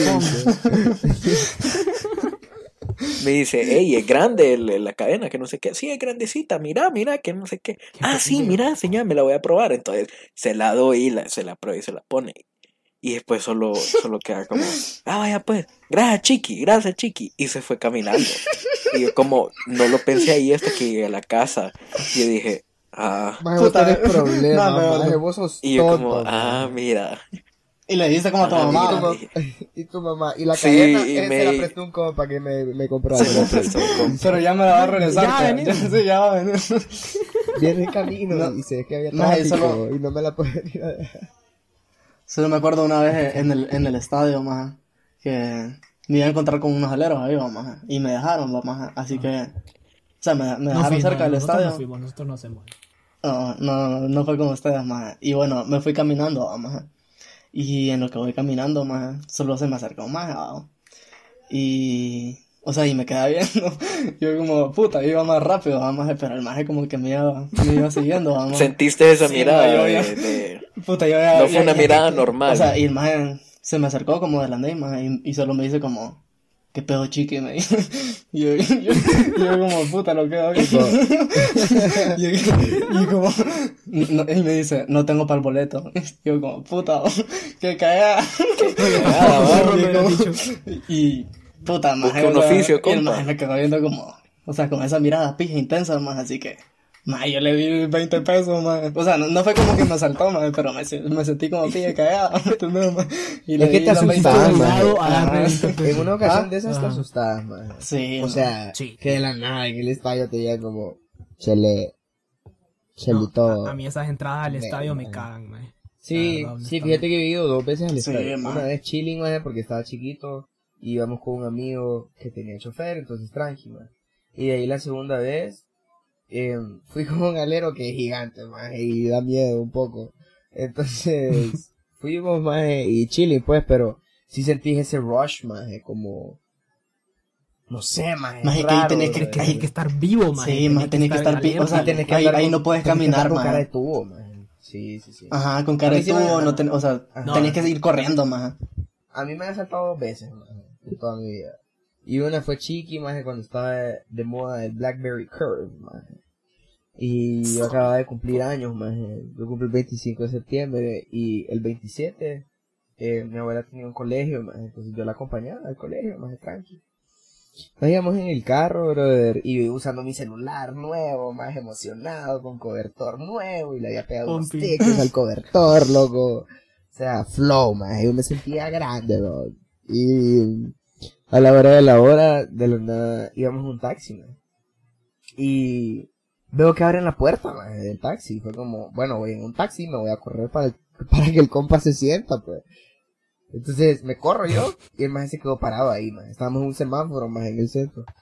me 3.24 3.32
dice, 3.32 3.62
ey, 3.78 3.96
es 3.96 4.06
grande 4.08 4.54
el- 4.54 4.84
la 4.84 4.94
cadena, 4.94 5.30
que 5.30 5.38
no 5.38 5.48
sé 5.48 5.60
qué. 5.60 5.74
Sí, 5.76 5.90
es 5.90 6.00
grandecita, 6.00 6.60
mira, 6.60 6.90
mira, 6.90 7.18
que 7.20 7.34
no 7.34 7.46
sé 7.48 7.60
qué. 7.60 7.78
Ah, 8.00 8.20
sí, 8.20 8.44
mira, 8.44 8.76
señor, 8.76 9.06
me 9.06 9.16
la 9.16 9.24
voy 9.24 9.34
a 9.34 9.42
probar. 9.42 9.72
Entonces 9.74 10.08
se 10.36 10.54
la 10.56 10.74
doy 10.74 11.06
y 11.06 11.10
la, 11.10 11.28
se 11.30 11.44
la 11.44 11.56
prueba 11.56 11.78
y 11.78 11.82
se 11.82 11.92
la 11.92 12.04
pone. 12.08 12.34
Y 13.04 13.14
después 13.14 13.42
solo, 13.42 13.74
solo 13.74 14.20
queda 14.20 14.46
como, 14.46 14.64
ah, 15.06 15.18
vaya 15.18 15.40
pues, 15.40 15.66
gracias 15.90 16.22
chiqui, 16.22 16.62
gracias 16.62 16.96
chiqui. 16.96 17.34
Y 17.36 17.48
se 17.48 17.62
fue 17.62 17.80
caminando. 17.80 18.20
Y 18.94 19.02
yo 19.02 19.14
como, 19.16 19.50
no 19.66 19.88
lo 19.88 19.98
pensé 20.00 20.32
ahí 20.34 20.54
hasta 20.54 20.70
que 20.72 20.86
llegué 20.90 21.06
a 21.06 21.10
la 21.10 21.22
casa. 21.22 21.72
Y 22.16 22.20
yo 22.20 22.28
dije, 22.28 22.64
ah. 22.92 23.40
Maje, 23.42 23.60
vos 23.60 23.72
tenés 23.74 23.98
problemas, 23.98 24.72
no, 24.72 24.78
pero- 24.78 24.98
maje, 25.00 25.16
vos 25.16 25.36
sos 25.36 25.60
Y 25.64 25.76
yo 25.76 25.88
como, 25.88 26.14
tonto, 26.16 26.30
ah, 26.30 26.62
maje. 26.70 26.74
mira. 26.74 27.22
Y 27.92 27.96
le 27.98 28.08
dijiste 28.08 28.32
como 28.32 28.46
a 28.46 28.50
tu 28.50 28.56
Ah, 28.56 28.66
mamá. 28.72 29.00
¿no? 29.02 29.42
Y 29.76 29.84
tu 29.86 30.02
mamá, 30.02 30.34
y 30.38 30.46
la 30.46 30.56
Sí, 30.56 30.64
cadena, 30.68 31.00
y 31.08 31.28
me- 31.28 31.28
se 31.28 31.46
la 31.46 31.52
prestó 31.58 31.84
un 31.84 31.92
compa 31.92 32.28
que 32.28 32.40
me, 32.40 32.88
con- 32.88 33.02
Pero 34.22 34.40
ya 34.40 34.54
me 34.54 34.66
la 34.66 34.72
va 34.72 34.84
a 34.84 34.88
regresar. 34.88 35.24
Ya, 35.26 35.42
vení. 35.54 35.66
ya, 35.66 35.74
sí, 35.76 36.04
ya 36.06 36.20
va 36.20 36.32
a 36.32 36.36
venir. 36.36 36.56
Viene 37.60 37.84
en 37.84 37.92
camino 37.92 38.36
No. 38.36 38.54
y 38.58 38.64
sé 38.64 38.86
que 38.88 38.96
había 38.98 39.12
tráfico 39.12 39.58
solo- 39.58 39.96
y 39.96 40.00
no 40.00 40.10
me 40.12 40.22
la 40.22 40.36
puede 40.36 40.64
ir 40.74 40.84
a 40.84 40.88
dejar. 40.94 41.30
Solo 42.26 42.48
me 42.48 42.56
acuerdo 42.56 42.86
una 42.86 43.02
vez 43.02 43.36
en 43.36 43.52
el, 43.52 43.68
en 43.72 43.86
el 43.86 43.96
estadio, 43.96 44.42
maja, 44.42 44.78
que 45.22 45.76
me 46.08 46.18
iba 46.20 46.28
a 46.28 46.30
encontrar 46.30 46.60
con 46.62 46.72
unos 46.74 46.92
aleros 46.92 47.20
ahí, 47.22 47.36
va, 47.36 47.50
maja, 47.50 47.82
y 47.90 48.00
me 48.00 48.12
dejaron, 48.12 48.56
va, 48.56 48.62
maja, 48.64 48.94
así 48.96 49.20
que, 49.20 49.28
o 49.42 49.48
sea, 50.20 50.34
me, 50.34 50.46
me 50.58 50.66
No 50.66 50.78
dejaron 50.78 51.02
cerca 51.02 51.24
del 51.26 51.34
nosotros 51.34 51.58
estadio. 51.58 51.70
No 51.72 51.76
fuimos, 51.76 52.00
nosotros 52.00 52.28
no 52.30 52.34
hacemos. 52.36 52.64
No, 53.24 53.56
no, 53.56 53.88
no, 53.90 54.08
no 54.08 54.26
fue 54.26 54.38
con 54.38 54.48
ustedes, 54.48 54.84
maja. 54.86 55.18
Y 55.20 55.34
bueno, 55.34 55.66
me 55.66 55.82
fui 55.82 55.94
caminando, 55.94 56.46
va, 56.46 56.58
maja. 56.58 56.86
Y 57.54 57.90
en 57.90 58.00
lo 58.00 58.10
que 58.10 58.18
voy 58.18 58.34
caminando, 58.34 58.86
maja, 58.86 59.20
solo 59.28 59.58
se 59.58 59.68
me 59.68 59.76
acercó 59.76 60.06
un 60.06 60.14
maja, 60.14 60.36
va. 60.36 60.66
Y, 61.50 62.40
o 62.64 62.72
sea, 62.74 62.88
y 62.88 62.94
me 62.96 63.06
quedaba 63.06 63.28
viendo. 63.28 63.74
Yo 64.22 64.38
como, 64.38 64.72
puta, 64.72 65.04
iba 65.04 65.24
más 65.24 65.44
rápido, 65.44 65.80
va, 65.80 65.92
maja, 65.92 66.16
pero 66.16 66.36
el 66.36 66.42
maje 66.42 66.66
como 66.66 66.88
que 66.88 66.98
me 66.98 67.10
iba, 67.10 67.48
me 67.66 67.74
iba 67.74 67.92
siguiendo, 67.92 68.32
va, 68.34 68.46
maja. 68.46 68.58
Sentiste 68.58 69.12
esa 69.12 69.28
Sí, 69.28 69.36
mirada 69.36 69.68
yo 69.76 69.84
de, 69.84 70.16
de- 70.16 70.62
Puta, 70.86 71.08
yo 71.08 71.18
ya- 71.18 71.40
No 71.40 71.46
fue 71.48 71.54
ya- 71.56 71.62
una 71.64 71.74
ya- 71.74 71.78
mirada 71.82 72.12
normal. 72.12 72.54
O 72.54 72.56
sea, 72.56 72.78
y 72.78 72.86
el 72.86 72.92
maje 72.92 73.40
se 73.62 73.78
me 73.80 73.88
acercó 73.88 74.20
como 74.20 74.42
de 74.42 74.48
la 74.48 74.58
y, 75.02 75.22
y 75.24 75.34
solo 75.34 75.54
me 75.54 75.64
dice 75.64 75.80
como, 75.80 76.24
¿qué 76.74 76.82
pedo 76.82 77.06
chiqui? 77.08 77.42
Me. 77.42 77.58
Y 77.58 77.62
yo, 78.42 78.56
yo, 78.56 78.94
yo 79.38 79.60
como, 79.60 79.86
puta, 79.92 80.14
lo 80.14 80.30
quedo 80.30 80.52
bien. 80.52 80.66
y, 82.18 83.06
como, 83.06 83.30
no- 83.86 84.26
y 84.32 84.44
me 84.44 84.54
dice, 84.54 84.86
no 84.88 85.06
tengo 85.06 85.28
para 85.28 85.38
el 85.38 85.44
boleto. 85.44 85.92
Y 85.96 86.02
yo 86.30 86.40
como, 86.40 86.64
puta, 86.64 87.02
qué 87.60 87.78
cagada. 87.78 88.24
Ah, 89.06 89.64
va. 89.66 90.72
y, 90.88 90.94
y, 90.96 91.28
puta, 91.66 91.94
o 91.96 92.10
sea, 92.12 92.30
oficio, 92.30 92.82
y 92.84 92.90
el 92.90 93.04
me 93.26 93.38
quedó 93.38 93.56
viendo 93.56 93.82
como, 93.82 94.16
o 94.46 94.54
sea, 94.54 94.70
con 94.70 94.82
esa 94.84 95.00
mirada 95.00 95.38
pija 95.38 95.58
intensa, 95.58 96.00
más, 96.00 96.18
así 96.18 96.40
que. 96.40 96.58
Ma, 97.04 97.26
yo 97.26 97.40
le 97.40 97.56
di 97.56 97.88
20 97.88 98.22
pesos, 98.22 98.64
ma. 98.64 98.80
O 98.94 99.04
sea, 99.04 99.18
no, 99.18 99.28
no 99.28 99.44
fue 99.44 99.54
como 99.56 99.76
que 99.76 99.86
me 99.86 99.94
asaltó, 99.96 100.30
ma, 100.30 100.52
pero 100.56 100.72
me, 100.72 100.86
se- 100.86 101.00
me 101.02 101.26
sentí 101.26 101.50
como 101.50 101.68
pilla 101.72 101.94
cagada, 101.96 102.40
¿me 102.72 102.92
ma? 102.92 103.08
Y 103.48 103.58
le 103.58 103.66
Es 103.66 103.72
que 103.72 103.80
di 103.80 103.86
te 103.86 103.94
los 103.94 104.06
20 104.08 104.28
asustabas, 104.30 104.48
pesos. 104.50 104.60
ma. 104.60 104.66
Obligado 104.76 105.02
a 105.02 105.10
darle 105.10 105.30
Ajá. 105.40 105.48
20 105.48 105.68
pesos. 105.70 105.88
En 105.96 106.00
una 106.02 106.14
ocasión 106.16 106.46
Ah, 106.46 106.50
de 106.50 106.58
esas 106.58 106.80
te 106.80 106.86
asustabas, 106.86 107.46
man. 107.46 107.76
Sí, 107.80 108.20
O 108.20 108.24
ma. 108.24 108.30
sea, 108.30 108.76
Sí. 108.76 108.98
que 109.02 109.12
de 109.14 109.20
la 109.20 109.34
nada 109.36 109.68
en 109.68 109.78
el 109.80 109.88
estadio 109.88 110.30
te 110.30 110.38
digan 110.38 110.62
como, 110.62 110.98
chele, 111.40 111.96
No, 112.46 112.52
chelito. 112.96 113.66
a, 113.68 113.72
a 113.72 113.74
mí 113.74 113.88
esas 113.88 114.08
entradas 114.10 114.46
al 114.48 114.56
estadio 114.58 114.94
me 114.96 115.10
cagan, 115.10 115.50
man. 115.50 115.74
Sí, 115.98 116.44
verdad, 116.44 116.58
sí, 116.60 116.82
fíjate 116.82 117.08
que 117.08 117.22
he 117.22 117.28
ido 117.30 117.48
dos 117.48 117.64
veces 117.66 117.90
al 117.92 118.00
Sí, 118.00 118.12
estadio. 118.12 118.38
man. 118.38 118.54
Una 118.58 118.66
vez 118.66 118.82
chilling, 118.82 119.20
man, 119.22 119.42
porque 119.44 119.60
estaba 119.62 119.84
chiquito. 119.84 120.48
Y 120.80 120.94
íbamos 120.94 121.20
con 121.22 121.36
un 121.36 121.46
amigo 121.46 122.10
que 122.20 122.32
tenía 122.32 122.58
chofer, 122.58 122.98
entonces 122.98 123.30
tranqui. 123.32 123.72
Y 124.36 124.48
de 124.48 124.54
ahí 124.54 124.66
la 124.68 124.80
segunda 124.80 125.18
vez, 125.20 125.68
eh, 126.32 126.58
fui 126.86 127.06
con 127.06 127.22
un 127.22 127.38
alero 127.38 127.74
que 127.74 127.90
es 127.90 127.96
gigante, 127.96 128.44
man, 128.46 128.72
y 128.76 129.08
da 129.08 129.22
miedo 129.22 129.62
un 129.62 129.70
poco. 129.72 130.14
Entonces, 130.52 131.74
fuimos, 132.00 132.42
man, 132.42 132.66
y 132.70 133.06
chilling, 133.08 133.44
pues, 133.44 133.64
pero 133.68 134.00
sí 134.28 134.42
sentí 134.44 134.78
ese 134.78 134.98
rush, 134.98 135.44
man, 135.46 135.68
como... 135.86 136.40
No 137.70 137.82
sé, 137.82 138.16
man. 138.18 138.42
Maje, 138.44 138.66
que 138.66 138.74
ahí 138.74 138.88
tenés 138.90 139.12
que- 139.12 139.40
hay 139.40 139.58
que 139.58 139.66
estar 139.66 139.94
vivo, 139.98 140.34
man. 140.34 140.46
Sí, 140.46 140.68
man, 140.68 140.90
tenés 140.90 141.10
que 141.10 141.18
estar 141.18 141.40
pi- 141.40 141.50
alerta. 141.52 141.64
o 141.64 141.68
sea, 141.68 141.84
tenés 141.86 142.06
que 142.06 142.16
ahí- 142.16 142.50
no 142.50 142.64
puedes 142.64 142.84
caminar, 142.84 143.32
man. 143.32 143.44
cara 143.46 143.60
de 143.60 143.66
tubo. 143.68 144.08
Sí, 144.60 145.00
sí, 145.00 145.14
sí. 145.14 145.28
Ajá, 145.32 145.64
con 145.64 145.78
cara 145.78 145.96
de 145.96 146.04
tubo, 146.04 146.42
no 146.42 146.54
ten- 146.54 146.70
o 146.70 146.80
sea, 146.82 147.06
Ajá. 147.14 147.34
tenés 147.34 147.54
que 147.54 147.68
ir 147.70 147.80
corriendo, 147.80 148.26
más. 148.26 148.56
A 149.12 149.24
mí 149.26 149.36
me 149.36 149.46
han 149.46 149.56
saltado 149.56 149.88
dos 149.88 150.00
veces, 150.00 150.32
man, 150.32 150.48
en 150.86 150.98
toda 150.98 151.16
mi 151.18 151.32
vida. 151.32 151.52
Y 152.04 152.20
una 152.20 152.42
fue 152.42 152.58
chiqui, 152.58 153.00
más 153.00 153.24
cuando 153.24 153.42
estaba 153.42 153.72
de 153.74 154.24
moda 154.26 154.66
el 154.66 154.74
Blackberry 154.74 155.28
Curve, 155.28 155.70
man. 155.80 156.06
Y 156.98 157.56
yo 157.56 157.66
acababa 157.66 157.98
de 157.98 158.06
cumplir 158.06 158.42
años, 158.42 158.76
más. 158.76 158.94
Yo 159.38 159.46
cumplí 159.46 159.66
el 159.66 159.72
25 159.72 160.24
de 160.24 160.30
septiembre 160.30 161.08
y 161.12 161.52
el 161.52 161.62
27 161.62 162.48
eh, 163.04 163.24
mi 163.24 163.40
abuela 163.40 163.64
tenía 163.64 163.88
un 163.88 163.94
colegio, 163.94 164.44
más. 164.44 164.58
Entonces 164.58 164.94
yo 164.96 165.04
la 165.04 165.14
acompañaba 165.14 165.68
al 165.68 165.76
colegio, 165.76 166.20
más 166.20 166.40
tranqui. 166.40 166.84
Nos 167.80 167.90
íbamos 167.90 168.16
en 168.16 168.28
el 168.28 168.44
carro, 168.44 168.90
brother, 168.90 169.42
y 169.44 169.68
usando 169.70 170.04
mi 170.04 170.14
celular 170.14 170.76
nuevo, 170.76 171.34
más 171.34 171.58
emocionado, 171.58 172.44
con 172.44 172.60
cobertor 172.60 173.20
nuevo, 173.20 173.76
y 173.76 173.80
le 173.80 173.88
había 173.88 174.06
pegado 174.06 174.36
unos 174.36 174.50
Pompi. 174.50 174.68
stickers 174.68 175.00
al 175.00 175.12
cobertor, 175.12 175.90
loco. 175.90 176.38
O 176.42 176.48
sea, 176.92 177.26
flow, 177.26 177.74
más. 177.74 178.04
Yo 178.04 178.14
me 178.14 178.22
sentía 178.22 178.70
grande, 178.70 179.20
bro. 179.20 179.48
Y 179.88 180.72
a 181.26 181.40
la 181.40 181.54
hora 181.54 181.72
de 181.72 181.82
la 181.82 182.00
hora, 182.00 182.46
de 182.46 182.68
la 182.68 182.78
nada, 182.78 183.32
íbamos 183.34 183.62
en 183.62 183.68
un 183.68 183.80
taxi, 183.80 184.14
man. 184.14 184.38
Y 185.36 186.11
veo 186.52 186.74
que 186.74 186.84
abren 186.84 187.06
la 187.06 187.16
puerta, 187.18 187.54
man, 187.54 187.80
del 187.80 188.00
taxi. 188.00 188.40
Fue 188.40 188.54
como, 188.54 188.92
bueno, 188.92 189.18
voy 189.18 189.34
en 189.34 189.44
un 189.44 189.54
taxi, 189.54 189.88
me 189.88 189.98
voy 189.98 190.12
a 190.12 190.18
correr 190.18 190.50
para, 190.50 190.68
el- 190.68 190.76
para 191.10 191.26
que 191.32 191.40
el 191.40 191.50
compa 191.50 191.80
se 191.80 191.94
sienta, 191.94 192.42
pues. 192.46 192.64
Entonces 193.54 194.04
me 194.04 194.18
corro 194.18 194.46
yo 194.48 194.74
y 194.98 195.04
el 195.04 195.10
man 195.12 195.28
se 195.28 195.38
quedó 195.40 195.60
parado 195.60 195.92
ahí, 195.92 196.12
man. 196.12 196.30
Estábamos 196.30 196.62
en 196.62 196.68
un 196.70 196.74
semáforo, 196.74 197.28
más 197.28 197.48
en 197.48 197.60
el 197.60 197.70
centro. 197.70 198.04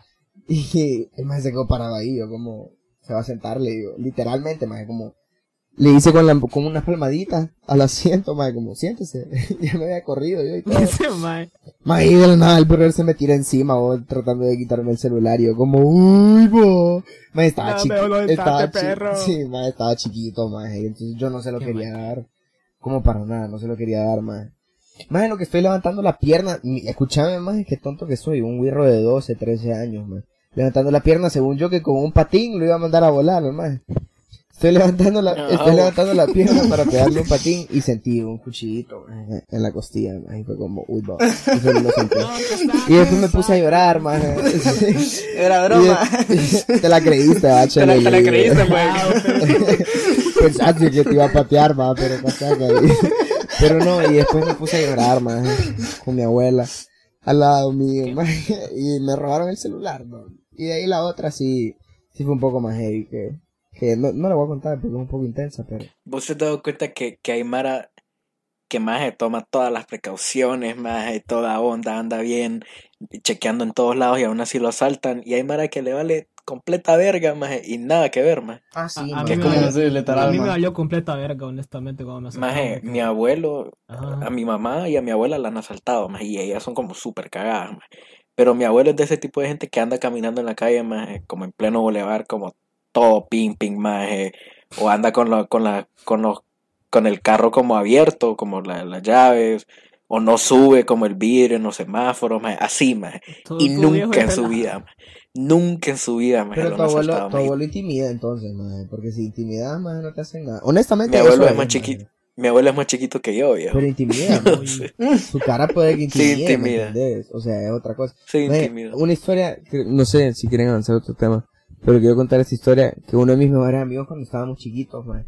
Y 0.47 1.07
el 1.15 1.25
man 1.25 1.41
se 1.43 1.51
quedó 1.51 1.67
parado 1.67 1.93
ahí, 1.93 2.17
yo 2.17 2.27
como, 2.27 2.71
se 3.01 3.13
va 3.13 3.19
a 3.19 3.23
sentar, 3.23 3.61
le 3.61 3.69
digo, 3.69 3.91
literalmente, 3.99 4.65
más 4.65 4.83
como, 4.87 5.13
le 5.77 5.91
hice 5.91 6.11
con, 6.11 6.27
la, 6.27 6.37
con 6.39 6.65
unas 6.65 6.83
palmaditas 6.83 7.49
al 7.65 7.81
asiento, 7.81 8.35
más 8.35 8.51
como, 8.53 8.75
siéntese. 8.75 9.27
ya 9.61 9.75
me 9.77 9.85
había 9.85 10.03
corrido 10.03 10.43
yo 10.43 10.57
y 10.57 10.61
todo. 10.63 10.77
De 10.79 12.27
la 12.27 12.35
nada 12.35 12.57
el 12.57 12.65
brother 12.65 12.91
se 12.91 13.03
me 13.03 13.13
tira 13.13 13.33
encima, 13.33 13.75
bo, 13.75 14.01
tratando 14.03 14.45
de 14.45 14.57
quitarme 14.57 14.91
el 14.91 14.97
celular. 14.97 15.39
Y 15.39 15.45
yo 15.45 15.55
como, 15.55 15.79
uy, 15.79 16.47
bo. 16.49 17.03
Más 17.33 17.45
estaba 17.45 17.71
No, 17.71 17.77
chiquito. 17.77 18.19
Estaba 18.21 18.65
chi- 18.71 18.79
perro. 18.79 19.15
Sí, 19.15 19.45
estaba 19.67 19.95
chiquito, 19.95 20.49
más. 20.49 20.71
Entonces 20.73 21.15
yo 21.17 21.29
no 21.29 21.41
se 21.41 21.51
lo 21.51 21.59
quería 21.59 21.91
dar. 21.93 22.25
Como 22.79 23.01
para 23.01 23.19
nada, 23.25 23.47
no 23.47 23.57
se 23.59 23.67
lo 23.67 23.77
quería 23.77 24.03
dar, 24.03 24.21
más. 24.21 24.47
Más 25.07 25.23
en 25.23 25.29
lo 25.29 25.37
que 25.37 25.43
estoy 25.45 25.61
levantando 25.61 26.01
la 26.01 26.17
pierna. 26.17 26.59
Escúchame, 26.85 27.39
más, 27.39 27.55
qué 27.65 27.77
tonto 27.77 28.05
que 28.05 28.17
soy. 28.17 28.41
Un 28.41 28.61
guirro 28.61 28.85
de 28.85 29.01
12, 29.01 29.35
13 29.35 29.73
años, 29.73 30.05
más. 30.07 30.23
Levantando 30.55 30.91
la 30.91 30.99
pierna, 31.01 31.29
según 31.29 31.57
yo, 31.57 31.69
que 31.69 31.81
con 31.81 31.95
un 31.95 32.11
patín 32.11 32.59
lo 32.59 32.65
iba 32.65 32.75
a 32.75 32.79
mandar 32.79 33.03
a 33.05 33.11
volar, 33.11 33.43
más. 33.53 33.79
Estoy 34.59 34.73
levantando 34.73 35.21
la, 35.21 35.35
No. 35.35 35.47
estoy 35.47 35.73
levantando 35.73 36.13
la 36.13 36.27
pierna 36.27 36.63
para 36.69 36.83
pegarle 36.83 37.21
un 37.21 37.27
patín 37.29 37.65
y 37.69 37.79
sentí 37.79 38.19
un 38.19 38.39
cuchillito 38.39 39.05
en 39.07 39.63
la 39.63 39.71
costilla, 39.71 40.15
y 40.37 40.43
fue 40.43 40.57
como, 40.57 40.83
uy, 40.89 41.01
va. 41.01 41.15
Y 42.89 42.91
lo 42.91 42.99
después 42.99 43.21
me 43.21 43.29
puse 43.29 43.53
a 43.53 43.57
llorar, 43.57 44.01
man. 44.01 44.21
Era 45.37 45.65
broma. 45.65 46.01
te 46.81 46.89
la 46.89 46.99
creíste, 46.99 47.47
va, 47.47 47.67
Te 47.67 47.85
la, 47.85 48.11
te 48.11 48.23
creíste, 48.23 48.65
pues. 48.65 49.87
Pensaste 50.41 50.91
que 50.91 51.05
te 51.05 51.13
iba 51.13 51.23
a 51.23 51.31
patear, 51.31 51.73
ma, 51.73 51.95
pero 51.95 52.21
pasaca. 52.21 52.67
Pero 53.61 53.79
no, 53.79 54.11
y 54.11 54.15
después 54.15 54.45
me 54.45 54.55
puse 54.55 54.75
a 54.75 54.89
llorar, 54.89 55.21
man, 55.21 55.45
con 56.03 56.15
mi 56.15 56.23
abuela 56.23 56.67
al 57.21 57.39
lado 57.39 57.71
mío, 57.71 58.13
man, 58.13 58.27
y 58.75 58.99
me 58.99 59.15
robaron 59.15 59.47
el 59.47 59.55
celular, 59.55 60.05
¿no? 60.05 60.25
Y 60.57 60.65
de 60.65 60.73
ahí 60.73 60.85
la 60.85 61.05
otra 61.05 61.31
sí, 61.31 61.77
sí 62.11 62.25
fue 62.25 62.33
un 62.33 62.41
poco 62.41 62.59
más 62.59 62.75
heavy, 62.75 63.05
que, 63.05 63.39
que 63.79 63.95
no, 63.95 64.11
no 64.11 64.29
la 64.29 64.35
voy 64.35 64.45
a 64.45 64.49
contar 64.49 64.75
porque 64.79 64.95
es 64.95 65.01
un 65.01 65.07
poco 65.07 65.25
intensa, 65.25 65.65
pero... 65.67 65.85
¿Vos 66.05 66.25
te 66.25 66.33
has 66.33 66.37
dado 66.37 66.61
cuenta 66.61 66.91
que, 66.93 67.17
que 67.21 67.31
hay 67.31 67.43
Mara 67.43 67.91
que 68.69 68.79
más 68.79 69.17
toma 69.17 69.41
todas 69.49 69.71
las 69.71 69.85
precauciones, 69.85 70.77
más 70.77 71.11
toda 71.25 71.59
onda, 71.59 71.97
anda 71.97 72.19
bien, 72.19 72.63
chequeando 73.23 73.63
en 73.63 73.71
todos 73.71 73.95
lados 73.95 74.19
y 74.19 74.23
aún 74.23 74.41
así 74.41 74.59
lo 74.59 74.67
asaltan. 74.67 75.21
Y 75.25 75.33
hay 75.33 75.43
Mara 75.43 75.69
que 75.69 75.81
le 75.81 75.93
vale 75.93 76.27
completa 76.45 76.95
verga, 76.95 77.33
más 77.35 77.67
y 77.67 77.77
nada 77.79 78.09
que 78.09 78.21
ver, 78.21 78.41
más. 78.41 78.61
Ah, 78.73 78.87
sí, 78.89 78.99
A- 79.11 79.21
a 79.21 79.23
mí 79.23 79.35
me 79.35 79.43
valió- 79.43 79.67
a 79.69 79.71
mí 80.27 80.31
me 80.33 80.37
man. 80.39 80.47
valió 80.49 80.73
completa 80.73 81.15
verga, 81.15 81.47
honestamente, 81.47 82.03
cuando 82.03 82.21
me 82.21 82.27
asaltaron. 82.29 82.55
Maje, 82.55 82.81
mi 82.83 82.99
abuelo, 82.99 83.71
Ajá. 83.87 84.25
a 84.25 84.29
mi 84.29 84.45
mamá 84.45 84.87
y 84.89 84.97
a 84.97 85.01
mi 85.01 85.11
abuela 85.11 85.37
la 85.39 85.47
han 85.49 85.57
asaltado, 85.57 86.09
más 86.09 86.21
y 86.21 86.39
ellas 86.39 86.61
son 86.63 86.73
como 86.75 86.93
súper 86.93 87.29
cagadas, 87.29 87.71
maje. 87.73 87.87
Pero 88.35 88.53
mi 88.55 88.63
abuelo 88.65 88.91
es 88.91 88.95
de 88.95 89.03
ese 89.03 89.17
tipo 89.17 89.41
de 89.41 89.47
gente 89.47 89.67
que 89.67 89.79
anda 89.79 89.97
caminando 89.99 90.41
en 90.41 90.45
la 90.47 90.55
calle, 90.55 90.81
maje, 90.83 91.23
como 91.27 91.43
en 91.45 91.51
pleno 91.51 91.81
boulevard, 91.81 92.25
como 92.27 92.53
todo 92.91 93.27
ping 93.27 93.55
ping, 93.55 93.77
maje, 93.77 94.33
o 94.77 94.89
anda 94.89 95.11
con 95.11 95.29
la, 95.29 95.45
con 95.45 95.63
la, 95.63 95.87
con 96.05 96.21
los, 96.21 96.39
con 96.89 97.07
el 97.07 97.21
carro 97.21 97.51
como 97.51 97.77
abierto, 97.77 98.35
como 98.35 98.61
la- 98.61 98.83
las 98.85 99.01
llaves, 99.03 99.67
o 100.07 100.19
no 100.19 100.37
sube 100.37 100.85
como 100.85 101.05
el 101.05 101.15
vidrio 101.15 101.57
en 101.57 101.63
los 101.63 101.75
semáforos, 101.75 102.41
maje, 102.41 102.57
así, 102.59 102.95
maje. 102.95 103.21
Todo- 103.45 103.59
Y 103.63 103.69
nunca 103.69 104.21
en 104.21 104.31
su 104.31 104.47
vida, 104.47 104.79
maje. 104.79 104.93
Nunca 105.35 105.91
en 105.91 105.97
su 105.97 106.15
vida, 106.17 106.43
maje, 106.45 106.61
Pero 106.61 106.75
tu 106.75 106.81
abuelo, 106.81 107.13
asaltado, 107.13 107.29
tu 107.29 107.37
abuelo 107.37 107.63
intimida 107.63 108.09
entonces, 108.09 108.51
maje, 108.53 108.87
porque 108.89 109.11
si 109.11 109.25
intimidas, 109.25 109.79
maje, 109.79 110.01
no 110.01 110.13
te 110.13 110.21
hacen 110.21 110.45
nada. 110.45 110.59
Honestamente, 110.63 111.11
Mi 111.15 111.23
abuelo 111.23 111.47
es 111.47 111.55
más 111.55 111.67
chiquito. 111.67 112.05
Mi 112.35 112.47
abuelo 112.47 112.69
es 112.69 112.75
más 112.75 112.87
chiquito 112.87 113.21
que 113.21 113.35
yo, 113.35 113.53
viejo. 113.53 113.73
Pero 113.75 113.85
intimida, 113.85 114.41
maje. 114.97 115.17
Su 115.19 115.39
cara 115.39 115.67
puede 115.67 115.95
que 115.97 116.03
intimide, 116.03 116.57
¿me 116.57 116.69
intimida. 116.73 117.25
O 117.33 117.39
sea, 117.41 117.61
es 117.61 117.71
otra 117.71 117.95
cosa. 117.95 118.15
Sí, 118.25 118.47
Maje, 118.47 118.61
intimido. 118.63 118.97
una 118.97 119.11
historia, 119.13 119.59
que, 119.69 119.83
no 119.85 120.05
sé 120.05 120.33
si 120.33 120.47
quieren 120.47 120.69
avanzar 120.69 120.95
a 120.95 120.99
otro 120.99 121.13
tema, 121.13 121.45
pero 121.85 121.99
quiero 121.99 122.15
contar 122.15 122.39
esta 122.39 122.55
historia 122.55 122.93
que 123.07 123.15
uno 123.15 123.31
de 123.31 123.37
mis 123.37 123.49
mejores 123.49 123.81
amigos 123.81 124.07
cuando 124.07 124.23
estábamos 124.23 124.57
chiquitos, 124.57 125.05
maje, 125.05 125.25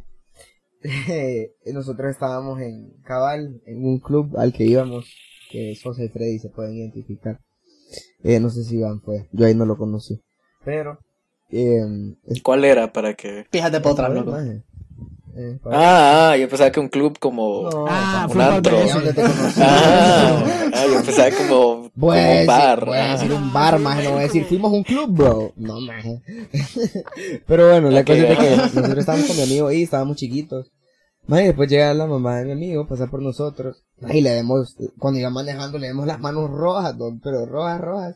nosotros 1.74 2.12
estábamos 2.12 2.60
en 2.62 2.92
Cabal, 3.04 3.62
en 3.66 3.86
un 3.86 4.00
club 4.00 4.38
al 4.38 4.54
que 4.54 4.64
íbamos, 4.64 5.06
que 5.52 5.76
Sosa 5.76 6.04
y 6.04 6.10
Freddy 6.10 6.40
se 6.40 6.50
pueden 6.50 6.76
identificar. 6.76 7.40
Eh, 8.24 8.40
no 8.40 8.50
sé 8.50 8.64
si 8.64 8.78
Iván 8.78 9.02
fue, 9.02 9.28
yo 9.32 9.46
ahí 9.46 9.56
no 9.56 9.66
lo 9.66 9.78
conocí. 9.78 10.22
Pero, 10.64 11.00
eh, 11.50 12.16
¿Cuál 12.44 12.66
era 12.66 12.92
para 12.94 13.14
que.? 13.14 13.46
Fíjate 13.52 13.82
para 13.82 13.92
otra, 13.92 14.10
loco. 14.10 14.38
Eh, 15.36 15.60
Ah, 15.66 16.32
ah, 16.32 16.38
yo 16.38 16.50
pensaba 16.50 16.72
que 16.72 16.80
un 16.80 16.90
club 16.90 17.18
como. 17.20 17.70
No, 17.70 17.86
Ah, 17.88 18.28
un 18.30 18.42
antro. 18.42 18.78
ahí. 18.78 18.90
Ah, 19.58 20.44
ah, 20.74 20.86
yo 20.92 21.04
pensaba 21.04 21.30
como, 21.32 21.90
Voy 21.96 22.18
como 22.18 22.18
decir, 22.18 22.42
un 22.42 22.48
bar. 22.48 22.86
voy 22.86 22.98
a 22.98 23.10
ah. 23.10 23.14
decir 23.14 23.34
un 23.34 23.54
bar, 23.54 23.80
más 23.80 24.04
no 24.04 24.10
voy 24.12 24.20
a 24.20 24.24
decir, 24.24 24.46
fuimos 24.46 24.72
un 24.72 24.84
club, 24.84 25.10
bro. 25.12 25.54
No, 25.56 25.80
maje. 25.80 26.22
Pero 27.48 27.70
bueno, 27.70 27.90
la 27.90 28.04
cosa 28.04 28.20
es 28.28 28.38
que 28.40 28.56
nosotros 28.58 28.98
estábamos 28.98 29.28
con 29.28 29.38
mi 29.38 29.44
amigo 29.44 29.68
ahí, 29.68 29.84
estábamos 29.84 30.18
chiquitos. 30.18 30.72
Maje, 31.28 31.46
después 31.48 31.70
llega 31.70 31.94
la 31.94 32.08
mamá 32.08 32.38
de 32.38 32.46
mi 32.46 32.52
amigo, 32.54 32.88
pasa 32.88 33.08
por 33.08 33.22
nosotros. 33.22 33.84
Y 34.12 34.22
le 34.22 34.34
vemos, 34.34 34.76
cuando 34.98 35.20
iba 35.20 35.30
manejando, 35.30 35.78
le 35.78 35.88
vemos 35.88 36.08
las 36.08 36.20
manos 36.20 36.50
rojas, 36.50 36.98
don, 36.98 37.20
pero 37.20 37.46
rojas, 37.46 37.80
rojas. 37.80 38.16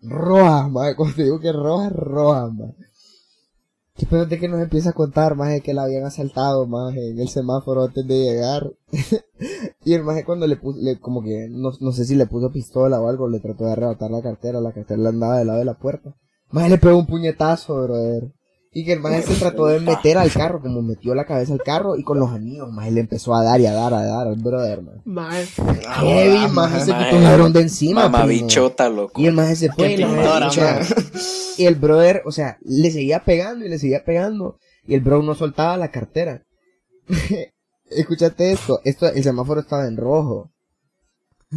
Rojas, 0.00 0.70
maje, 0.70 0.94
cuando 0.96 1.16
te 1.16 1.24
digo 1.24 1.40
que 1.40 1.52
rojas, 1.52 1.92
rojas, 1.92 2.52
maje. 2.52 2.74
¿Qué 3.96 4.06
pedo 4.06 4.26
de 4.26 4.40
que 4.40 4.48
nos 4.48 4.60
empieza 4.60 4.90
a 4.90 4.92
contar, 4.92 5.36
maje, 5.36 5.60
que 5.60 5.72
la 5.72 5.84
habían 5.84 6.04
asaltado, 6.04 6.66
maje, 6.66 7.10
en 7.10 7.20
el 7.20 7.28
semáforo 7.28 7.84
antes 7.84 8.04
de 8.04 8.18
llegar? 8.24 8.72
y 9.84 9.92
el 9.94 10.02
maje 10.02 10.24
cuando 10.24 10.48
le 10.48 10.56
puso, 10.56 10.80
le, 10.80 10.98
como 10.98 11.22
que, 11.22 11.46
no, 11.48 11.70
no 11.80 11.92
sé 11.92 12.04
si 12.04 12.16
le 12.16 12.26
puso 12.26 12.50
pistola 12.50 13.00
o 13.00 13.08
algo, 13.08 13.28
le 13.28 13.38
trató 13.38 13.66
de 13.66 13.72
arrebatar 13.72 14.10
la 14.10 14.20
cartera, 14.20 14.60
la 14.60 14.72
cartera 14.72 15.00
le 15.00 15.08
andaba 15.10 15.38
del 15.38 15.46
lado 15.46 15.60
de 15.60 15.64
la 15.64 15.78
puerta. 15.78 16.16
Maje 16.50 16.70
le 16.70 16.78
pegó 16.78 16.98
un 16.98 17.06
puñetazo, 17.06 17.82
brother. 17.82 18.32
Y 18.76 18.84
que 18.84 18.94
el 18.94 19.00
maje 19.00 19.22
se 19.22 19.36
trató 19.36 19.66
de 19.66 19.78
meter 19.78 20.18
al 20.18 20.32
carro, 20.32 20.60
como 20.60 20.82
metió 20.82 21.14
la 21.14 21.24
cabeza 21.24 21.52
al 21.52 21.62
carro 21.62 21.96
y 21.96 22.02
con 22.02 22.18
los 22.18 22.30
anillos, 22.30 22.72
maje 22.72 22.90
le 22.90 23.00
empezó 23.00 23.32
a 23.34 23.44
dar 23.44 23.60
y 23.60 23.66
a 23.66 23.72
dar, 23.72 23.94
a 23.94 24.02
dar 24.04 24.26
al 24.26 24.34
brother, 24.34 24.82
man. 24.82 25.00
Maje, 25.04 25.46
Heavy, 26.00 26.48
maje 26.52 26.80
se 26.80 26.90
maje. 26.90 27.04
quitó 27.04 27.16
un 27.16 27.22
ladrón 27.22 27.52
de 27.52 27.60
encima, 27.60 28.02
Mamá 28.08 28.24
primo. 28.24 28.42
bichota, 28.46 28.88
loco. 28.88 29.20
Y 29.20 29.26
el 29.28 29.34
maje 29.34 29.54
se 29.54 29.70
fue 29.70 29.92
y 29.92 29.96
pintora, 29.98 30.50
y 31.56 31.66
el 31.66 31.76
brother, 31.76 32.22
o 32.26 32.32
sea, 32.32 32.58
le 32.62 32.90
seguía 32.90 33.22
pegando 33.22 33.64
y 33.64 33.68
le 33.68 33.78
seguía 33.78 34.04
pegando. 34.04 34.58
Y 34.86 34.94
el 34.94 35.00
bro 35.00 35.22
no 35.22 35.36
soltaba 35.36 35.76
la 35.76 35.92
cartera. 35.92 36.42
Escúchate 37.90 38.50
esto. 38.52 38.80
Esto, 38.84 39.06
el 39.06 39.22
semáforo 39.22 39.60
estaba 39.60 39.86
en 39.86 39.96
rojo. 39.96 40.50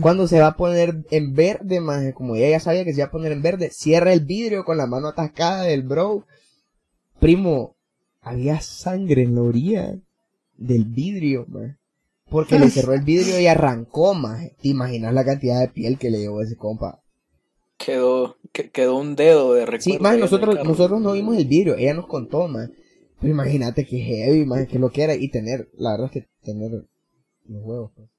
Cuando 0.02 0.28
se 0.28 0.40
va 0.40 0.48
a 0.48 0.56
poner 0.56 1.04
en 1.10 1.34
verde, 1.34 1.80
maje, 1.82 2.14
como 2.14 2.36
ella 2.36 2.50
ya 2.50 2.60
sabía 2.60 2.86
que 2.86 2.94
se 2.94 3.00
iba 3.00 3.08
a 3.08 3.12
poner 3.12 3.32
en 3.32 3.42
verde, 3.42 3.72
cierra 3.72 4.14
el 4.14 4.20
vidrio 4.20 4.64
con 4.64 4.78
la 4.78 4.86
mano 4.86 5.08
atascada 5.08 5.64
del 5.64 5.82
bro. 5.82 6.26
Primo, 7.20 7.76
había 8.22 8.62
sangre 8.62 9.24
en 9.24 9.36
la 9.36 9.42
orilla 9.42 9.96
del 10.58 10.86
vidrio. 10.86 11.46
Porque 12.30 12.60
le 12.60 12.70
cerró 12.70 12.94
el 12.94 13.02
vidrio 13.02 13.40
y 13.40 13.48
arrancó, 13.48 14.14
maje. 14.14 14.56
¿Te 14.62 14.68
imaginas 14.70 15.14
la 15.14 15.24
cantidad 15.26 15.60
de 15.62 15.70
piel 15.70 15.98
que 15.98 16.10
le 16.10 16.20
llevó 16.20 16.42
ese 16.42 16.58
compa? 16.58 17.02
Quedó, 17.78 18.38
que- 18.52 18.70
quedó 18.70 18.98
un 18.98 19.16
dedo 19.16 19.54
de 19.54 19.66
recuerdo. 19.66 19.84
Sí, 19.84 20.00
más 20.00 20.18
nosotros, 20.18 20.58
nosotros 20.66 21.00
no 21.00 21.14
vimos 21.14 21.38
el 21.38 21.46
vidrio, 21.46 21.76
ella 21.78 21.94
nos 21.94 22.08
contó, 22.08 22.48
más. 22.48 22.70
Pero 23.20 23.32
imagínate 23.32 23.86
que 23.86 23.98
heavy, 24.00 24.46
más 24.46 24.68
que 24.68 24.78
lo 24.80 24.90
que 24.90 25.04
era 25.04 25.16
y 25.16 25.30
tener, 25.30 25.70
la 25.78 25.92
verdad 25.92 26.08
es 26.08 26.12
que 26.12 26.28
tener 26.44 26.72
los 26.72 26.86
huevos. 27.64 27.92
pues. 27.96 28.10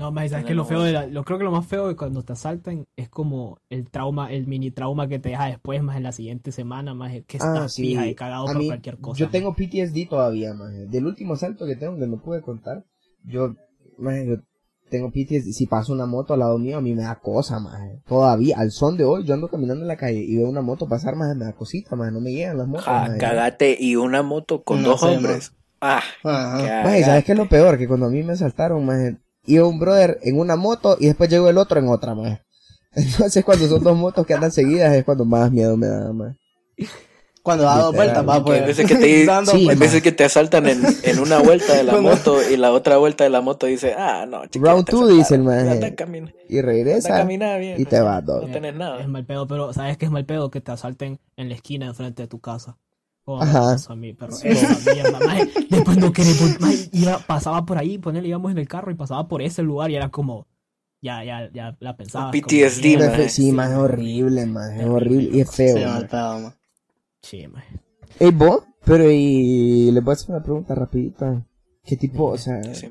No, 0.00 0.14
¿sabes 0.14 0.30
Tener 0.30 0.46
qué? 0.46 0.54
Lo 0.54 0.64
feo 0.64 0.82
de 0.82 0.92
la- 0.92 1.06
lo 1.06 1.24
creo 1.24 1.36
que 1.36 1.44
lo 1.44 1.50
más 1.50 1.66
feo 1.66 1.86
de 1.88 1.94
cuando 1.94 2.22
te 2.22 2.32
asaltan 2.32 2.86
es 2.96 3.10
como 3.10 3.58
el 3.68 3.90
trauma, 3.90 4.32
el 4.32 4.46
mini 4.46 4.70
trauma 4.70 5.08
que 5.08 5.18
te 5.18 5.28
deja 5.28 5.44
después, 5.46 5.82
más 5.82 5.98
en 5.98 6.04
la 6.04 6.12
siguiente 6.12 6.52
semana, 6.52 6.94
más 6.94 7.12
que 7.12 7.36
Ah, 7.38 7.46
estás 7.46 7.74
sí. 7.74 7.82
fija 7.82 8.06
y 8.06 8.14
cagado 8.14 8.44
A 8.48 8.52
por 8.52 8.56
mí, 8.62 8.66
cualquier 8.68 8.98
cosa. 8.98 9.18
yo 9.18 9.28
tengo 9.28 9.54
PTSD 9.54 10.06
todavía, 10.08 10.54
más. 10.54 10.72
Del 10.90 11.04
último 11.06 11.34
asalto 11.34 11.66
que 11.66 11.76
tengo, 11.76 11.98
que 11.98 12.06
no 12.06 12.16
pude 12.16 12.40
contar, 12.40 12.84
yo, 13.24 13.54
yo 13.98 14.36
tengo 14.88 15.10
PTSD. 15.10 15.52
Si 15.52 15.66
pasa 15.66 15.92
una 15.92 16.06
moto 16.06 16.32
al 16.32 16.40
lado 16.40 16.56
mío, 16.58 16.78
a 16.78 16.80
mí 16.80 16.94
me 16.94 17.02
da 17.02 17.16
cosa, 17.16 17.58
más. 17.60 17.78
Todavía, 18.06 18.56
al 18.58 18.70
son 18.70 18.96
de 18.96 19.04
hoy, 19.04 19.24
yo 19.24 19.34
ando 19.34 19.48
caminando 19.48 19.82
en 19.82 19.88
la 19.88 19.96
calle 19.96 20.20
y 20.24 20.34
veo 20.36 20.48
una 20.48 20.62
moto 20.62 20.88
pasar, 20.88 21.14
más 21.14 21.36
me 21.36 21.44
da 21.44 21.52
cosita, 21.52 21.94
más. 21.94 22.10
No 22.10 22.20
me 22.20 22.32
llegan 22.32 22.56
las 22.56 22.66
motos, 22.66 22.86
Ja, 22.86 23.02
maje. 23.06 23.18
cagate 23.18 23.76
y 23.78 23.96
una 23.96 24.22
moto 24.22 24.62
con 24.62 24.80
No 24.82 24.88
dos 24.88 25.00
sé, 25.00 25.06
hombres. 25.08 25.52
Ah, 25.82 26.02
Ajá. 26.24 26.56
cagate. 26.58 26.84
Maje, 26.88 27.04
¿sabes 27.04 27.24
qué 27.24 27.32
es 27.32 27.38
lo 27.38 27.48
peor? 27.48 27.76
Que 27.78 27.86
cuando 27.86 28.06
a 28.06 28.10
mí 28.10 28.22
me 28.22 28.32
asaltaron, 28.32 28.84
maje, 28.84 29.18
iba 29.44 29.66
un 29.66 29.78
brother 29.78 30.18
en 30.22 30.38
una 30.38 30.56
moto 30.56 30.96
y 31.00 31.06
después 31.06 31.30
llegó 31.30 31.48
el 31.48 31.58
otro 31.58 31.80
en 31.80 31.88
otra, 31.88 32.14
maje. 32.14 32.42
Entonces 32.92 33.44
cuando 33.44 33.68
son 33.68 33.82
dos 33.82 33.96
motos 33.96 34.26
que 34.26 34.34
andan 34.34 34.52
seguidas 34.52 34.94
es 34.94 35.04
cuando 35.04 35.24
más 35.24 35.50
miedo 35.50 35.76
me 35.76 35.86
da, 35.86 36.12
maje. 36.12 36.38
Cuando 37.42 37.64
da 37.64 37.78
dos 37.78 37.94
vueltas, 37.94 38.28
va 38.28 38.44
Que 38.44 38.52
hay 38.52 38.60
pues. 38.60 38.66
veces 38.66 38.86
que 38.86 38.96
te, 38.96 39.24
dando 39.24 39.52
Sí, 39.52 39.68
hay 39.68 39.76
veces 39.76 40.02
que 40.02 40.12
te 40.12 40.24
asaltan 40.24 40.66
en, 40.68 40.82
en 41.02 41.18
una 41.18 41.38
vuelta 41.38 41.74
de 41.74 41.84
la 41.84 41.96
moto 41.96 42.38
y 42.48 42.56
la 42.58 42.70
otra 42.70 42.98
vuelta 42.98 43.24
de 43.24 43.30
la 43.30 43.40
moto 43.40 43.66
dice, 43.66 43.94
ah, 43.96 44.26
no, 44.28 44.44
chiquito, 44.44 44.66
Round 44.66 44.84
te 44.84 44.92
two, 44.92 44.98
asaltaron. 44.98 45.18
dice 45.18 45.34
el 45.36 45.42
maje. 45.42 45.96
Y 46.48 46.60
regresa 46.60 47.24
bien. 47.24 47.80
y 47.80 47.84
te 47.86 48.00
vas. 48.00 48.24
No 48.24 48.40
tenés 48.50 48.74
nada. 48.74 49.00
Es 49.00 49.08
mal 49.08 49.24
pedo, 49.24 49.46
pero 49.46 49.72
¿sabes 49.72 49.96
qué 49.96 50.04
es 50.04 50.10
mal 50.10 50.26
pedo? 50.26 50.50
Que 50.50 50.60
te 50.60 50.72
asalten 50.72 51.18
en 51.36 51.48
la 51.48 51.54
esquina 51.54 51.86
enfrente 51.86 52.22
de 52.22 52.28
tu 52.28 52.40
casa. 52.40 52.76
Oh, 53.24 53.40
Ajá. 53.40 53.60
pasó 53.72 53.92
a 53.92 53.96
mí, 53.96 54.12
pero 54.14 54.32
toda 54.36 54.44
mierda, 54.94 55.18
maje. 55.20 55.50
Después 55.68 55.98
no 55.98 56.12
vol- 56.12 56.58
maje, 56.60 56.88
iba, 56.92 57.18
pasaba 57.18 57.64
por 57.64 57.78
ahí, 57.78 57.98
ponele, 57.98 58.28
íbamos 58.28 58.50
en 58.50 58.58
el 58.58 58.66
carro 58.66 58.90
y 58.90 58.94
pasaba 58.94 59.28
por 59.28 59.42
ese 59.42 59.62
lugar 59.62 59.90
y 59.90 59.96
era 59.96 60.08
como, 60.10 60.46
ya, 61.02 61.22
ya, 61.24 61.50
ya 61.52 61.76
la 61.80 61.96
pensaba. 61.96 62.26
Un 62.26 62.32
PTSD, 62.32 62.98
maje. 62.98 63.24
es- 63.26 63.32
Sí, 63.34 63.52
más 63.52 63.70
es 63.70 63.76
horrible, 63.76 64.46
más 64.46 64.70
es 64.72 64.86
horrible 64.86 65.30
y 65.36 65.40
es 65.40 65.50
feo. 65.54 65.76
Sí, 65.76 66.06
pedo, 66.10 66.38
man. 66.40 66.54
Sí, 67.22 67.46
maje. 67.46 67.80
Ey, 68.18 68.30
vos, 68.32 68.64
pero 68.84 69.10
y 69.10 69.90
les 69.92 70.02
voy 70.02 70.12
a 70.12 70.14
hacer 70.14 70.30
una 70.34 70.42
pregunta 70.42 70.74
rapidita. 70.74 71.46
¿Qué 71.84 71.96
tipo, 71.96 72.24
o 72.24 72.38
sea, 72.38 72.62
Sí. 72.74 72.88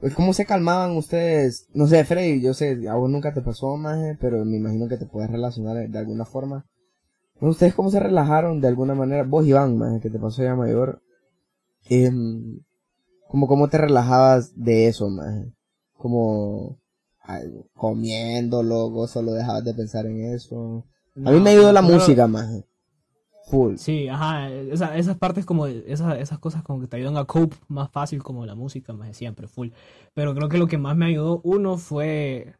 pues, 0.00 0.14
cómo 0.14 0.32
se 0.32 0.46
calmaban 0.46 0.96
ustedes? 0.96 1.66
No 1.74 1.86
sé, 1.86 2.04
Freddy, 2.04 2.40
yo 2.40 2.54
sé, 2.54 2.78
a 2.88 2.94
vos 2.94 3.10
nunca 3.10 3.32
te 3.34 3.40
pasó, 3.42 3.76
maje, 3.76 4.16
pero 4.20 4.44
me 4.44 4.56
imagino 4.58 4.86
que 4.88 4.96
te 4.96 5.06
puedes 5.06 5.30
relacionar 5.30 5.88
de 5.88 5.98
alguna 5.98 6.24
forma. 6.24 6.66
¿Ustedes 7.40 7.74
cómo 7.74 7.90
se 7.90 8.00
relajaron 8.00 8.60
de 8.60 8.68
alguna 8.68 8.94
manera? 8.94 9.24
Vos, 9.24 9.46
Iván, 9.46 9.76
maje, 9.76 10.00
que 10.00 10.10
te 10.10 10.18
pasó 10.18 10.42
ya 10.42 10.54
mayor. 10.54 11.02
Em, 11.86 12.60
como 13.28 13.46
cómo 13.48 13.68
te 13.68 13.78
relajabas 13.78 14.52
de 14.56 14.86
eso, 14.86 15.08
maje? 15.10 15.52
Como 15.94 16.78
ay, 17.20 17.44
comiendo, 17.74 18.62
loco, 18.62 19.06
solo 19.08 19.32
dejabas 19.32 19.64
de 19.64 19.74
pensar 19.74 20.06
en 20.06 20.34
eso. 20.34 20.84
A 21.24 21.30
mí 21.30 21.40
me 21.40 21.50
ayudó 21.50 21.72
la 21.72 21.82
pero- 21.82 21.94
música, 21.94 22.26
maje. 22.26 22.64
Full. 23.46 23.76
Sí, 23.76 24.08
ajá, 24.08 24.48
esa- 24.50 24.96
esas 24.96 25.18
partes 25.18 25.44
como, 25.44 25.66
esas, 25.66 26.18
esas 26.18 26.38
cosas 26.38 26.62
como 26.62 26.80
que 26.80 26.86
te 26.86 26.96
ayudan 26.96 27.18
a 27.18 27.26
cope 27.26 27.56
más 27.68 27.90
fácil 27.90 28.22
como 28.22 28.46
la 28.46 28.54
música, 28.54 28.94
más 28.94 29.08
de 29.08 29.14
siempre, 29.14 29.48
full. 29.48 29.68
Pero 30.14 30.34
creo 30.34 30.48
que 30.48 30.56
lo 30.56 30.66
que 30.66 30.78
más 30.78 30.96
me 30.96 31.06
ayudó, 31.06 31.40
uno, 31.44 31.76
fue 31.76 32.54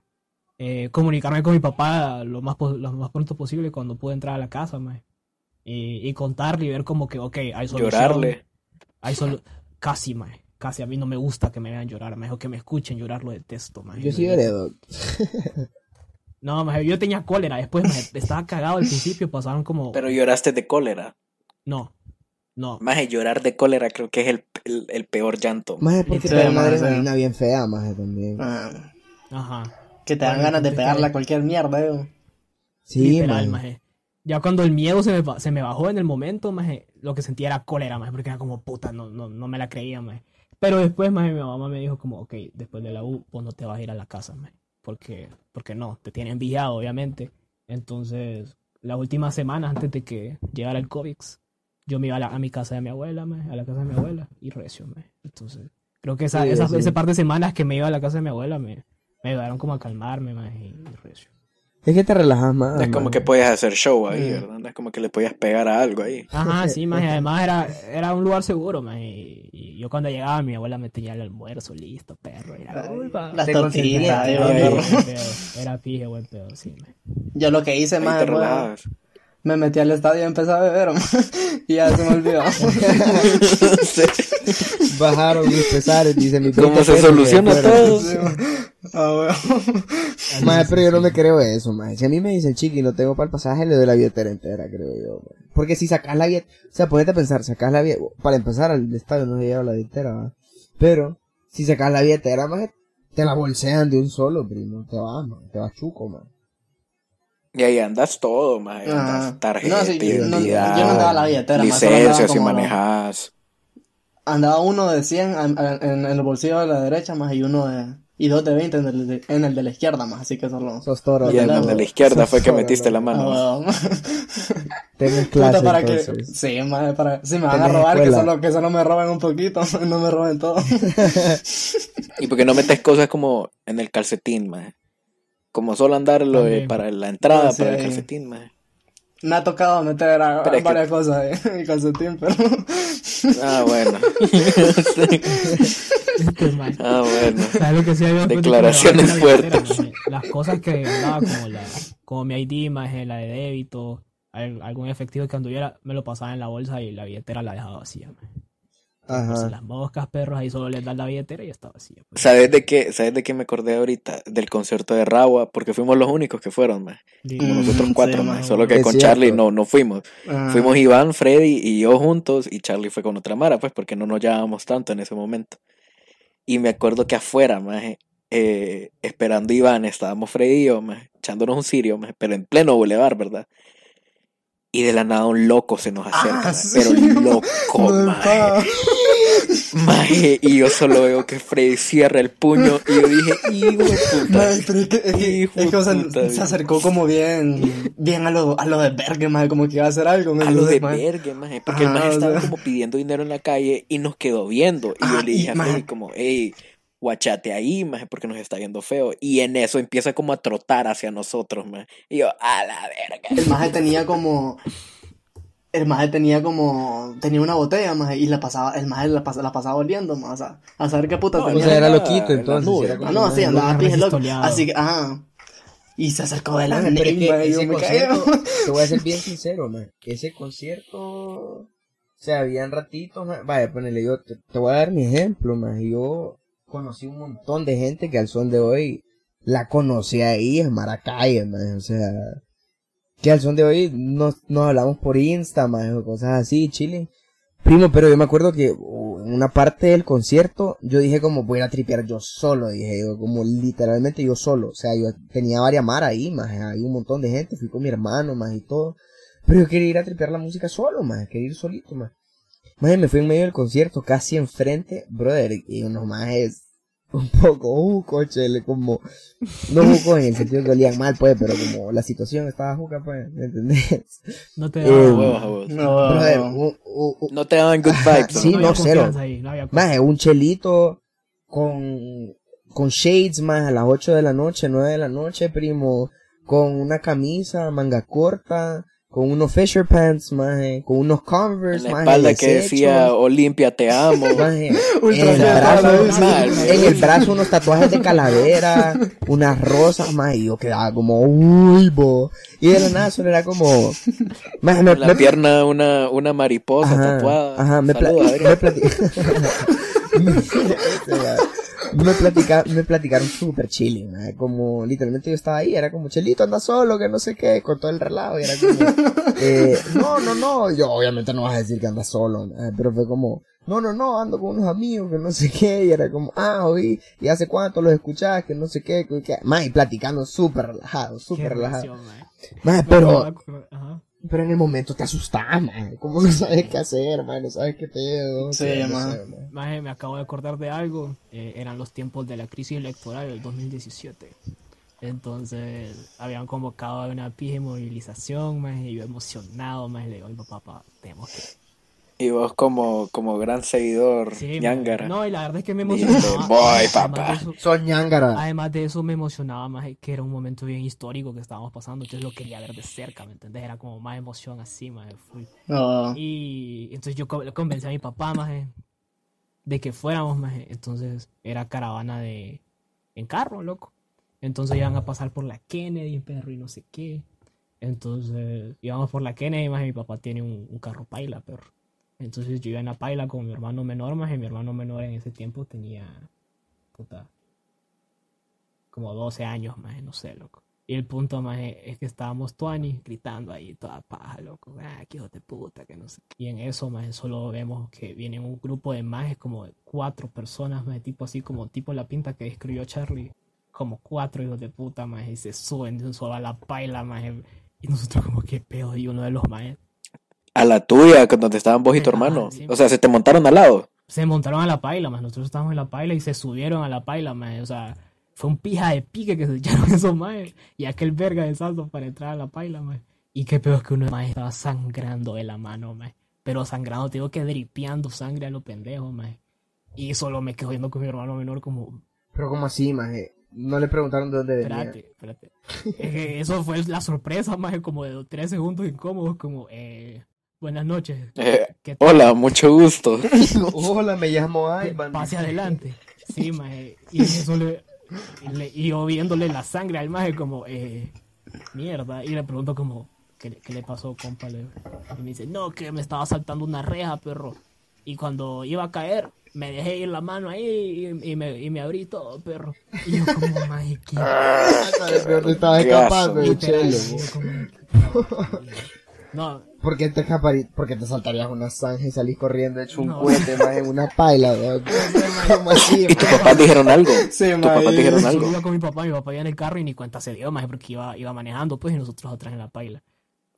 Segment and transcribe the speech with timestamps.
[0.59, 4.39] eh, comunicarme con mi papá lo más, lo más pronto posible cuando pude entrar a
[4.39, 5.03] la casa, más.
[5.65, 7.91] Y, y contarle y ver como que, ok, hay solución.
[7.91, 8.47] Llorarle.
[9.01, 9.41] Hay solu
[9.79, 10.31] casi, más.
[10.59, 12.31] Casi a mí no me gusta que me vean llorar, más.
[12.31, 13.99] O que me escuchen llorar lo detesto, más.
[13.99, 14.75] Yo sí lloré, doc.
[16.41, 17.57] No, maje, yo tenía cólera.
[17.57, 19.93] Después maje, estaba cagado al principio, pasaron como...
[19.93, 21.17] Pero lloraste de cólera.
[21.65, 21.95] No.
[22.55, 22.79] No.
[22.83, 25.79] Maje, llorar de cólera creo que es el, el, el peor llanto.
[25.79, 28.37] Más porque Sí, te da una maje, bien fea, más también.
[28.43, 28.93] Ah,
[29.31, 29.63] Ajá.
[30.05, 32.07] Que te dan ganas de pegarle a cualquier mierda, yo.
[32.83, 33.81] Sí, Literal, maje.
[34.25, 37.15] Ya cuando el miedo se me, ba- se me bajó en el momento, maje, lo
[37.15, 40.01] que sentía era cólera, maje, porque era como puta, no, no, no me la creía,
[40.01, 40.23] maje.
[40.59, 43.53] Pero después, maje, mi mamá me dijo como, ok, después de la U, pues no
[43.53, 44.55] te vas a ir a la casa, maje.
[44.83, 47.31] Porque, porque no, te tienen vigilado, obviamente.
[47.69, 51.17] Entonces, las últimas semanas antes de que llegara el COVID,
[51.87, 53.81] yo me iba a, la- a mi casa de mi abuela, maje, a la casa
[53.81, 55.11] de mi abuela, y recio, maje.
[55.23, 55.71] Entonces,
[56.01, 56.77] creo que esa, Sí, esa- sí.
[56.77, 58.85] ese par de semanas que me iba a la casa de mi abuela me,
[59.25, 61.31] me ayudaron como a calmarme, maje, y recio.
[61.85, 62.77] Es que te relajas más.
[62.77, 63.11] No es como man.
[63.13, 64.33] que podías hacer show ahí, Mm.
[64.33, 64.59] ¿verdad?
[64.59, 66.27] No es como que le podías pegar a algo ahí.
[66.31, 70.41] Ajá, sí, más además era, era un lugar seguro, más y, y yo cuando llegaba
[70.43, 72.91] mi abuela me tenía el almuerzo listo, perro, era.
[73.35, 74.29] Las tortillas.
[75.59, 76.95] Era pije, buen pedo, sí, man.
[77.35, 78.31] Yo lo que hice Ahí más te
[79.43, 81.03] me metí al estadio y empecé a beber, man.
[81.69, 82.43] y ya se me olvidó.
[84.99, 88.01] Bajaron mis pesares, dice mi ¿Cómo 20 se soluciona todo?
[88.95, 89.35] Ah, bueno.
[90.45, 91.97] Maje, pero yo no me creo eso, maje.
[91.97, 94.31] Si a mí me dicen chiqui, no tengo para el pasaje, le doy la billetera
[94.31, 95.23] entera, creo yo.
[95.53, 98.71] Porque si sacas la billetera, o sea, ponete a pensar, sacas la billetera, para empezar
[98.71, 100.33] al estadio no se lleva la billetera, ¿va?
[100.79, 101.19] Pero,
[101.51, 102.73] si sacas la billetera, maje,
[103.15, 106.23] te la bolsean de un solo, primo, te vas, maje, te vas chuco, man.
[107.53, 108.91] Y ahí andas todo, maje.
[108.91, 109.01] Ajá.
[109.29, 112.09] Andas tarjeta, No, sí, yo no- identidad, yo no andaba la billetera, más solo andaba
[112.13, 113.33] licencia si manejas.
[114.25, 117.67] Andaba uno de 100 en, en- en el bolsillo de la derecha, más y uno
[117.67, 120.39] de, y dos de 20 en el de, en el de la izquierda, más así
[120.39, 120.81] que solo.
[120.83, 121.31] Sos toro.
[121.33, 123.33] Y en el de la izquierda fue que metiste la mano.
[123.33, 123.61] Ah,
[124.97, 126.39] Puta, clase, para que, entonces.
[126.39, 129.19] sí, más para, si me van a robar, que solo, que solo me roben un
[129.19, 130.57] poquito, no me roben todo.
[132.21, 134.77] Y porque no metes cosas como en el calcetín, maje.
[135.51, 136.69] Como solo andar lo de- También.
[136.69, 138.53] para la entrada, sí, para el calcetín, maje.
[139.25, 142.35] Me ha tocado meter a- Pero es que- varias cosas eh, en mi calcetín, pero.
[143.43, 143.99] Ah, bueno.
[146.17, 146.77] Este, man.
[146.79, 147.43] ah, bueno.
[147.59, 149.81] ¿Sabes lo que sí había Declaraciones fuertes.
[150.07, 151.61] Las cosas que andaba como la,
[152.05, 154.03] como mi ID, maje, la de débito,
[154.33, 157.53] al- algún efectivo que anduviera, me lo pasaba en la bolsa y la billetera la
[157.55, 158.29] dejaba vacía, maje.
[159.07, 162.03] Entonces, las moscas, perros, ahí solo les dan la billetera y está vacía.
[162.09, 162.23] pues.
[162.23, 162.93] ¿Sabes de qué?
[162.93, 164.23] ¿Sabes de qué me acordé ahorita?
[164.27, 166.87] Del concierto de Rawa, porque fuimos los únicos que fueron.
[167.23, 168.43] Di- Mm, Nosotros cuatro, sí.
[168.45, 169.09] Solo que Es con cierto.
[169.09, 170.03] Charlie no, no fuimos.
[170.51, 174.07] Fuimos Iván, Freddy y yo juntos y Charlie fue con otra Mara, pues porque no
[174.07, 175.59] nos llevábamos tanto en ese momento.
[176.47, 177.99] Y me acuerdo que afuera, maje,
[178.31, 182.45] eh, esperando a Iván, estábamos Freddy y yo, maje, echándonos un sirio, maje, pero en
[182.47, 183.47] pleno bulevar, ¿verdad?
[184.75, 186.71] Y de la nada un loco se nos acerca, Ah, sí.
[186.75, 188.67] pero loco, no, maje.
[189.75, 193.99] Maje, y yo solo veo que Freddy cierra el puño y yo dije, hijo de
[194.13, 194.39] puta.
[194.39, 197.93] Maje, pero es que, es que, es que, o sea, puta, se acercó como bien,
[197.97, 200.35] bien a lo, a lo de Berge, maje, como que iba a hacer algo.
[200.41, 202.51] A lo de verga, maje, porque el maje o estaba sea.
[202.51, 204.95] como pidiendo dinero en la calle y nos quedó viendo.
[205.01, 206.55] Y yo Ah, le y, dije a Freddy como, hey,
[207.05, 209.13] guachate ahí, maje, porque nos está viendo feo.
[209.21, 211.87] Y en eso empieza como a trotar hacia nosotros, maje.
[212.09, 213.29] Y yo, a la verga.
[213.31, 214.57] El maje tenía como.
[215.73, 217.17] El maje tenía como.
[217.21, 218.73] Tenía una botella, maje, y la pasaba.
[218.75, 221.45] El maje la, pas- la pasaba oliendo, maje, o sea, a saber qué puta No,
[221.45, 221.65] O tenía.
[221.65, 222.91] sea, era loquito entonces.
[222.91, 224.19] era Ah, no, sí, andaba pije loco.
[224.43, 225.21] Así que, ajá.
[225.97, 228.25] Y se acercó de que maje, y yo me concierto,
[228.65, 229.91] te voy a ser bien sincero, man.
[230.05, 231.69] Ese concierto, o
[232.17, 233.47] sea, habían ratitos, man.
[233.47, 235.81] vaya, ponele, yo te, te voy a dar mi ejemplo, man.
[235.89, 236.37] Yo
[236.75, 239.05] conocí un montón de gente que al son de hoy
[239.45, 241.39] la conocí ahí en Maracay.
[241.39, 242.11] O sea,
[243.23, 247.11] que al son de hoy nos, nos hablamos por Insta, man, o cosas así, chile.
[247.63, 251.61] Primo, pero yo me acuerdo que en una parte del concierto yo dije como voy
[251.61, 254.71] a tripear yo solo, dije yo, como literalmente yo solo.
[254.71, 257.85] O sea, yo tenía varias mar ahí, más, hay un montón de gente, fui con
[257.85, 258.97] mi hermano, más y todo.
[259.47, 262.11] Pero yo quería ir a tripear la música solo, más, quería ir solito, más.
[262.79, 266.29] Más me fui en medio del concierto, casi enfrente, brother, y unos más
[267.15, 269.01] un poco, uh, coche, como,
[269.73, 273.01] no juco en el sentido que olían mal, pues, pero como la situación estaba juca,
[273.05, 274.21] pues, ¿me entendés?
[274.57, 275.69] No te Eh, daba, Huevos a vos.
[275.69, 276.41] No, Brother,
[277.47, 278.41] te daban good vibes.
[278.41, 278.57] Sí, ¿no?
[278.57, 279.13] había no, cero.
[279.17, 281.03] ahí, no Más un chelito
[281.47, 282.35] con,
[282.69, 286.11] con shades más a las 8 de la noche, 9 de la noche, primo,
[286.45, 291.91] con una camisa, manga corta, con unos Fisher Pants, más, con unos En Converse, la
[291.93, 294.27] más, espalda que decía Olimpia, te amo.
[294.41, 298.99] en Ultra el fiel, brazo, sí, en el brazo unos tatuajes de calavera,
[299.29, 302.33] unas rosas, más, y yo quedaba como, uy, bo.
[302.61, 303.93] Y de la nada solo era como,
[304.63, 307.63] más, me, En la me- pierna una, una mariposa Ajá, tatuada.
[307.63, 308.35] Ajá, me, Saludos, me.
[311.95, 316.45] Me, platica, me platicaron súper chilling, maje, como literalmente yo estaba ahí, era como, Chelito
[316.45, 320.21] anda solo, que no sé qué, con todo el relajo, y era como, eh, no,
[320.21, 323.81] no, no, yo obviamente no vas a decir que andas solo, pero fue como, no,
[323.81, 327.01] no, no, ando con unos amigos, que no sé qué, y era como, ah, oí,
[327.21, 331.19] y hace cuánto los escuchás, que no sé qué, que, que, y platicando súper relajado,
[331.19, 331.97] súper relajado,
[332.89, 333.35] pero,
[333.71, 334.03] ajá.
[334.29, 337.77] Pero en el momento te asustás, maje, como no sabes qué hacer, maje, no sabes
[337.77, 339.25] qué pedo, Sí, qué, maje.
[339.27, 339.49] maje.
[339.51, 341.17] Maje, me acabo de acordar de algo.
[341.33, 344.33] eh, eran los tiempos de la crisis electoral del 2017.
[345.01, 350.29] Entonces, habían convocado a una pija de movilización, maje, y yo emocionado, más le digo
[350.45, 351.43] papá, "Pa, tenemos que...
[352.17, 354.61] Y vos como, como gran seguidor, Sí.
[355.09, 356.47] No, y la verdad es que me emocionaba.
[356.47, 357.41] "Voy, papá".
[357.59, 358.41] Sos ñángara.
[358.41, 362.05] Además de eso me emocionaba más que era un momento bien histórico que estábamos pasando,
[362.05, 363.65] entonces lo quería ver de cerca, ¿me entendés?
[363.65, 365.43] Era como más emoción así, más full.
[365.67, 366.15] No.
[366.17, 368.49] Y entonces yo convencí a mi papá más
[369.65, 370.55] de que fuéramos más.
[370.69, 372.63] Entonces era caravana de
[373.17, 373.93] en carro, loco.
[374.41, 377.23] Entonces iban a pasar por la Kennedy, perro y no sé qué.
[377.81, 381.74] Entonces íbamos por la Kennedy, más mi papá tiene un, un carro paila, perro.
[382.19, 385.05] Entonces yo iba en la paila con mi hermano menor, más y mi hermano menor
[385.05, 386.07] en ese tiempo tenía
[386.93, 387.29] puta
[388.91, 390.63] como 12 años más, no sé, loco.
[390.87, 394.77] Y el punto más es que estábamos Tuani gritando ahí toda paja, loco.
[394.81, 396.21] Ah, que hijo de puta, que no sé.
[396.29, 396.45] qué.
[396.45, 400.87] Y en eso, más solo vemos que viene un grupo de majes como cuatro personas,
[400.87, 403.33] más tipo así como tipo la pinta que escribió Charlie.
[403.73, 407.03] Como cuatro hijos de puta, más y se suben de un solo a la paila,
[407.03, 407.25] más
[407.81, 409.79] Y nosotros como que pedo, y uno de los majes
[410.55, 412.51] A la tuya, con donde estaban vos y tu Ajá, hermano.
[412.51, 412.67] sí.
[412.69, 413.91] O sea, se te montaron al lado.
[414.09, 416.89] se montaron a la paila, más nosotros estábamos en la paila y se subieron a
[416.89, 417.97] la paila, más o sea,
[418.35, 421.89] fue un pija de pique que se echaron esos maes y aquel verga de salto
[421.89, 423.01] para entrar a la paila, más
[423.33, 426.13] y qué peor que uno de los maes estaba sangrando de la mano, más
[426.45, 429.31] pero sangrando, te digo que dripeando sangre a los pendejos, más
[429.97, 433.35] y solo me quedo viendo con mi hermano menor como, Pero como así, maje.
[433.53, 434.83] No le preguntaron de dónde venía.
[434.83, 435.53] espérate, espérate.
[435.85, 440.25] Es que eso fue la sorpresa, más como de tres segundos incómodos, como, eh,
[440.65, 441.19] buenas noches.
[441.37, 442.09] Eh, ¿qué tal?
[442.09, 443.21] hola, mucho gusto.
[443.75, 445.13] Hola, me llamo Ivan.
[445.13, 445.95] pase adelante.
[446.35, 446.97] Sí, maje.
[447.13, 447.85] Y eso le,
[448.41, 451.13] y le- y yo viéndole la sangre al maje como, eh,
[451.75, 452.25] mierda.
[452.25, 453.07] Y le pregunto como,
[453.39, 454.49] ¿qué, le- qué le pasó, compa?
[454.49, 454.65] Le-
[455.19, 457.55] Y me dice, no, que me estaba saltando una reja, perro.
[458.07, 461.69] Y cuando iba a caer, me dejé ir la mano ahí y, y me, y
[461.69, 462.75] me abrí todo, perro.
[463.05, 464.17] Y yo como, maje, qué...
[465.51, 466.97] Estaba escapando, chelo.
[469.35, 470.67] No, ¿Por qué te escaparías?
[470.75, 473.21] Porque te saltarías una zanja y salís corriendo hecho un No.
[473.21, 474.81] cohete más en una paila, ¿no?
[475.57, 476.07] ¿Cómo así?
[476.09, 477.13] ¿Y tus papás dijeron algo?
[477.31, 478.49] Sí, ¿Tus papás dijeron Yo algo?
[478.51, 480.51] iba con mi papá, mi papá iba en el carro y ni cuenta se dio,
[480.51, 483.03] más porque iba, iba manejando, pues, y nosotros atrás en la paila.